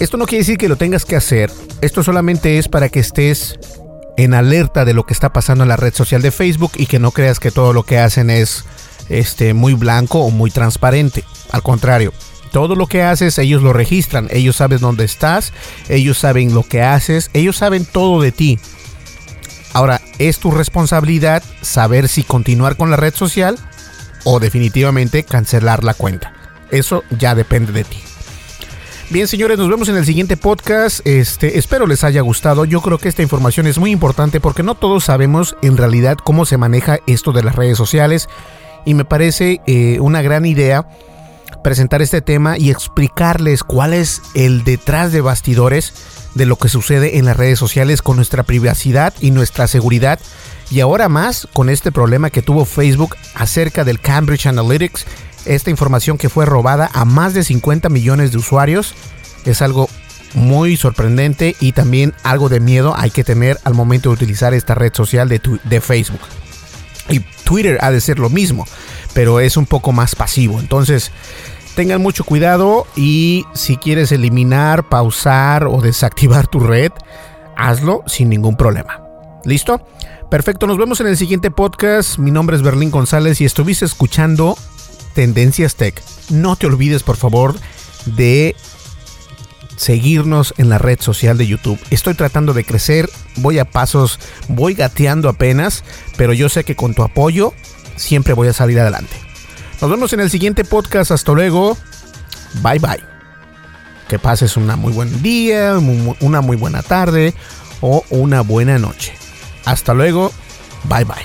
esto 0.00 0.16
no 0.16 0.26
quiere 0.26 0.42
decir 0.42 0.58
que 0.58 0.68
lo 0.68 0.76
tengas 0.76 1.04
que 1.04 1.16
hacer. 1.16 1.50
Esto 1.80 2.02
solamente 2.02 2.58
es 2.58 2.68
para 2.68 2.88
que 2.88 3.00
estés 3.00 3.58
en 4.16 4.34
alerta 4.34 4.84
de 4.84 4.94
lo 4.94 5.04
que 5.04 5.12
está 5.12 5.32
pasando 5.32 5.62
en 5.62 5.68
la 5.68 5.76
red 5.76 5.94
social 5.94 6.22
de 6.22 6.30
Facebook 6.30 6.72
y 6.76 6.86
que 6.86 6.98
no 6.98 7.12
creas 7.12 7.38
que 7.38 7.50
todo 7.50 7.72
lo 7.72 7.84
que 7.84 7.98
hacen 7.98 8.30
es 8.30 8.64
este, 9.08 9.54
muy 9.54 9.74
blanco 9.74 10.20
o 10.20 10.30
muy 10.30 10.50
transparente. 10.50 11.24
Al 11.50 11.62
contrario, 11.62 12.12
todo 12.48 12.74
lo 12.74 12.86
que 12.86 13.02
haces 13.02 13.38
ellos 13.38 13.62
lo 13.62 13.72
registran, 13.72 14.28
ellos 14.30 14.56
saben 14.56 14.80
dónde 14.80 15.04
estás, 15.04 15.52
ellos 15.88 16.18
saben 16.18 16.54
lo 16.54 16.62
que 16.62 16.82
haces, 16.82 17.30
ellos 17.32 17.56
saben 17.56 17.84
todo 17.84 18.20
de 18.20 18.32
ti. 18.32 18.58
Ahora, 19.72 20.00
es 20.18 20.38
tu 20.38 20.50
responsabilidad 20.50 21.42
saber 21.62 22.08
si 22.08 22.24
continuar 22.24 22.76
con 22.76 22.90
la 22.90 22.96
red 22.96 23.14
social 23.14 23.58
o 24.24 24.40
definitivamente 24.40 25.22
cancelar 25.22 25.84
la 25.84 25.94
cuenta. 25.94 26.32
Eso 26.70 27.04
ya 27.16 27.34
depende 27.34 27.72
de 27.72 27.84
ti. 27.84 27.98
Bien, 29.10 29.26
señores, 29.26 29.56
nos 29.56 29.70
vemos 29.70 29.88
en 29.88 29.96
el 29.96 30.04
siguiente 30.04 30.36
podcast. 30.36 31.06
Este, 31.06 31.58
espero 31.58 31.86
les 31.86 32.04
haya 32.04 32.20
gustado. 32.20 32.66
Yo 32.66 32.82
creo 32.82 32.98
que 32.98 33.08
esta 33.08 33.22
información 33.22 33.66
es 33.66 33.78
muy 33.78 33.90
importante 33.90 34.38
porque 34.38 34.62
no 34.62 34.74
todos 34.74 35.04
sabemos 35.04 35.56
en 35.62 35.78
realidad 35.78 36.18
cómo 36.22 36.44
se 36.44 36.58
maneja 36.58 36.98
esto 37.06 37.32
de 37.32 37.42
las 37.42 37.54
redes 37.54 37.78
sociales 37.78 38.28
y 38.84 38.92
me 38.92 39.06
parece 39.06 39.60
eh, 39.66 39.98
una 40.00 40.20
gran 40.20 40.44
idea 40.44 40.86
presentar 41.62 42.02
este 42.02 42.20
tema 42.20 42.58
y 42.58 42.70
explicarles 42.70 43.62
cuál 43.62 43.94
es 43.94 44.22
el 44.34 44.64
detrás 44.64 45.12
de 45.12 45.20
bastidores 45.20 45.92
de 46.34 46.46
lo 46.46 46.56
que 46.56 46.68
sucede 46.68 47.18
en 47.18 47.24
las 47.24 47.36
redes 47.36 47.58
sociales 47.58 48.02
con 48.02 48.16
nuestra 48.16 48.42
privacidad 48.42 49.12
y 49.20 49.30
nuestra 49.30 49.66
seguridad. 49.66 50.20
Y 50.70 50.80
ahora 50.80 51.08
más 51.08 51.48
con 51.52 51.68
este 51.68 51.92
problema 51.92 52.30
que 52.30 52.42
tuvo 52.42 52.64
Facebook 52.64 53.16
acerca 53.34 53.84
del 53.84 54.00
Cambridge 54.00 54.46
Analytics. 54.46 55.06
Esta 55.46 55.70
información 55.70 56.18
que 56.18 56.28
fue 56.28 56.46
robada 56.46 56.90
a 56.92 57.04
más 57.04 57.34
de 57.34 57.42
50 57.42 57.88
millones 57.88 58.32
de 58.32 58.38
usuarios. 58.38 58.94
Es 59.44 59.62
algo 59.62 59.88
muy 60.34 60.76
sorprendente 60.76 61.56
y 61.58 61.72
también 61.72 62.14
algo 62.22 62.48
de 62.48 62.60
miedo 62.60 62.94
hay 62.96 63.10
que 63.10 63.24
tener 63.24 63.58
al 63.64 63.74
momento 63.74 64.10
de 64.10 64.14
utilizar 64.14 64.52
esta 64.52 64.74
red 64.74 64.92
social 64.94 65.28
de, 65.28 65.40
de 65.64 65.80
Facebook. 65.80 66.20
Y 67.08 67.20
Twitter 67.44 67.78
ha 67.80 67.90
de 67.90 68.00
ser 68.00 68.18
lo 68.18 68.30
mismo, 68.30 68.66
pero 69.14 69.40
es 69.40 69.56
un 69.56 69.66
poco 69.66 69.92
más 69.92 70.14
pasivo. 70.14 70.60
Entonces, 70.60 71.10
tengan 71.74 72.02
mucho 72.02 72.24
cuidado 72.24 72.86
y 72.96 73.44
si 73.54 73.76
quieres 73.76 74.12
eliminar, 74.12 74.88
pausar 74.88 75.66
o 75.66 75.80
desactivar 75.80 76.46
tu 76.46 76.60
red, 76.60 76.92
hazlo 77.56 78.02
sin 78.06 78.28
ningún 78.28 78.56
problema. 78.56 79.02
¿Listo? 79.44 79.86
Perfecto, 80.30 80.66
nos 80.66 80.76
vemos 80.76 81.00
en 81.00 81.06
el 81.06 81.16
siguiente 81.16 81.50
podcast. 81.50 82.18
Mi 82.18 82.30
nombre 82.30 82.56
es 82.56 82.62
Berlín 82.62 82.90
González 82.90 83.40
y 83.40 83.46
estuviste 83.46 83.84
escuchando 83.84 84.58
Tendencias 85.14 85.76
Tech. 85.76 86.02
No 86.30 86.56
te 86.56 86.66
olvides, 86.66 87.02
por 87.02 87.16
favor, 87.16 87.54
de 88.04 88.54
seguirnos 89.78 90.52
en 90.58 90.68
la 90.68 90.76
red 90.76 91.00
social 91.00 91.38
de 91.38 91.46
YouTube. 91.46 91.78
Estoy 91.90 92.12
tratando 92.14 92.52
de 92.52 92.64
crecer, 92.64 93.08
voy 93.36 93.58
a 93.58 93.64
pasos, 93.64 94.18
voy 94.48 94.74
gateando 94.74 95.30
apenas, 95.30 95.84
pero 96.18 96.34
yo 96.34 96.50
sé 96.50 96.64
que 96.64 96.76
con 96.76 96.92
tu 96.92 97.02
apoyo 97.02 97.54
siempre 97.96 98.34
voy 98.34 98.48
a 98.48 98.52
salir 98.52 98.78
adelante. 98.78 99.16
Nos 99.80 99.90
vemos 99.90 100.12
en 100.12 100.20
el 100.20 100.28
siguiente 100.28 100.64
podcast. 100.64 101.12
Hasta 101.12 101.32
luego. 101.32 101.76
Bye 102.62 102.78
bye. 102.80 103.02
Que 104.08 104.18
pases 104.18 104.56
una 104.56 104.76
muy 104.76 104.92
buen 104.92 105.22
día, 105.22 105.78
una 106.20 106.40
muy 106.40 106.56
buena 106.56 106.82
tarde 106.82 107.34
o 107.80 108.04
una 108.10 108.40
buena 108.40 108.78
noche. 108.78 109.12
Hasta 109.64 109.94
luego. 109.94 110.32
Bye 110.84 111.04
bye. 111.04 111.24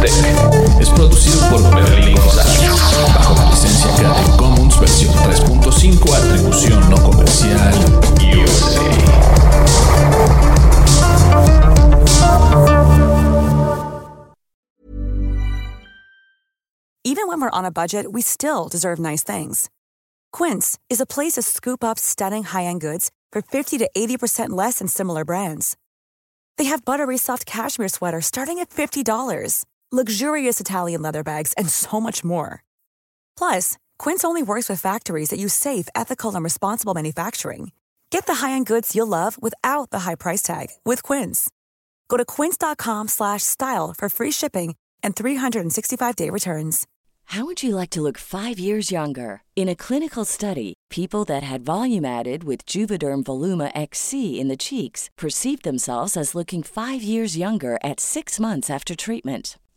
Tech. 0.00 0.80
Es 0.80 0.90
producido 0.90 1.40
por 1.50 1.62
Berlín 1.74 2.16
González, 2.16 2.70
bajo 3.14 3.34
la 3.34 3.50
licencia 3.50 3.94
Creative 3.96 4.36
Commons 4.36 4.80
versión 4.80 5.14
3.5, 5.14 6.14
atribución 6.14 6.90
no 6.90 6.96
comercial, 7.02 7.74
USA. 8.22 8.98
Even 17.04 17.26
when 17.26 17.40
we're 17.40 17.50
on 17.50 17.64
a 17.64 17.70
budget, 17.70 18.12
we 18.12 18.22
still 18.22 18.68
deserve 18.68 19.00
nice 19.00 19.22
things. 19.22 19.68
Quince 20.32 20.78
is 20.88 21.00
a 21.00 21.06
place 21.06 21.32
to 21.32 21.42
scoop 21.42 21.82
up 21.82 21.98
stunning 21.98 22.44
high-end 22.44 22.80
goods 22.80 23.10
for 23.32 23.42
50 23.42 23.78
to 23.78 23.88
80% 23.96 24.50
less 24.50 24.78
than 24.78 24.88
similar 24.88 25.24
brands. 25.24 25.76
They 26.58 26.64
have 26.64 26.84
buttery 26.84 27.16
soft 27.16 27.46
cashmere 27.46 27.88
sweaters 27.88 28.26
starting 28.26 28.58
at 28.58 28.68
$50, 28.70 29.64
luxurious 29.90 30.60
Italian 30.60 31.00
leather 31.00 31.22
bags, 31.22 31.54
and 31.54 31.70
so 31.70 32.00
much 32.00 32.22
more. 32.22 32.62
Plus, 33.38 33.78
Quince 33.98 34.24
only 34.24 34.42
works 34.42 34.68
with 34.68 34.80
factories 34.80 35.30
that 35.30 35.38
use 35.38 35.54
safe, 35.54 35.88
ethical, 35.94 36.34
and 36.34 36.44
responsible 36.44 36.92
manufacturing. 36.92 37.72
Get 38.10 38.26
the 38.26 38.46
high-end 38.46 38.66
goods 38.66 38.94
you'll 38.94 39.06
love 39.06 39.40
without 39.42 39.90
the 39.90 40.00
high 40.00 40.14
price 40.14 40.42
tag 40.42 40.68
with 40.84 41.02
Quince. 41.02 41.50
Go 42.08 42.16
to 42.16 42.24
quince.com 42.24 43.08
slash 43.08 43.42
style 43.42 43.94
for 43.96 44.08
free 44.08 44.30
shipping 44.30 44.74
and 45.02 45.14
365-day 45.14 46.30
returns. 46.30 46.86
How 47.32 47.44
would 47.44 47.62
you 47.62 47.76
like 47.76 47.90
to 47.90 48.00
look 48.00 48.16
five 48.16 48.58
years 48.58 48.90
younger? 48.90 49.42
In 49.54 49.68
a 49.68 49.76
clinical 49.76 50.24
study, 50.24 50.72
people 50.88 51.26
that 51.26 51.42
had 51.42 51.62
volume 51.62 52.06
added 52.06 52.42
with 52.44 52.64
Juvederm 52.64 53.22
Voluma 53.22 53.70
XC 53.74 54.40
in 54.40 54.48
the 54.48 54.56
cheeks 54.56 55.10
perceived 55.18 55.62
themselves 55.62 56.16
as 56.16 56.34
looking 56.34 56.62
five 56.62 57.02
years 57.02 57.36
younger 57.36 57.78
at 57.84 58.00
six 58.00 58.40
months 58.40 58.70
after 58.70 58.96
treatment. 58.96 59.58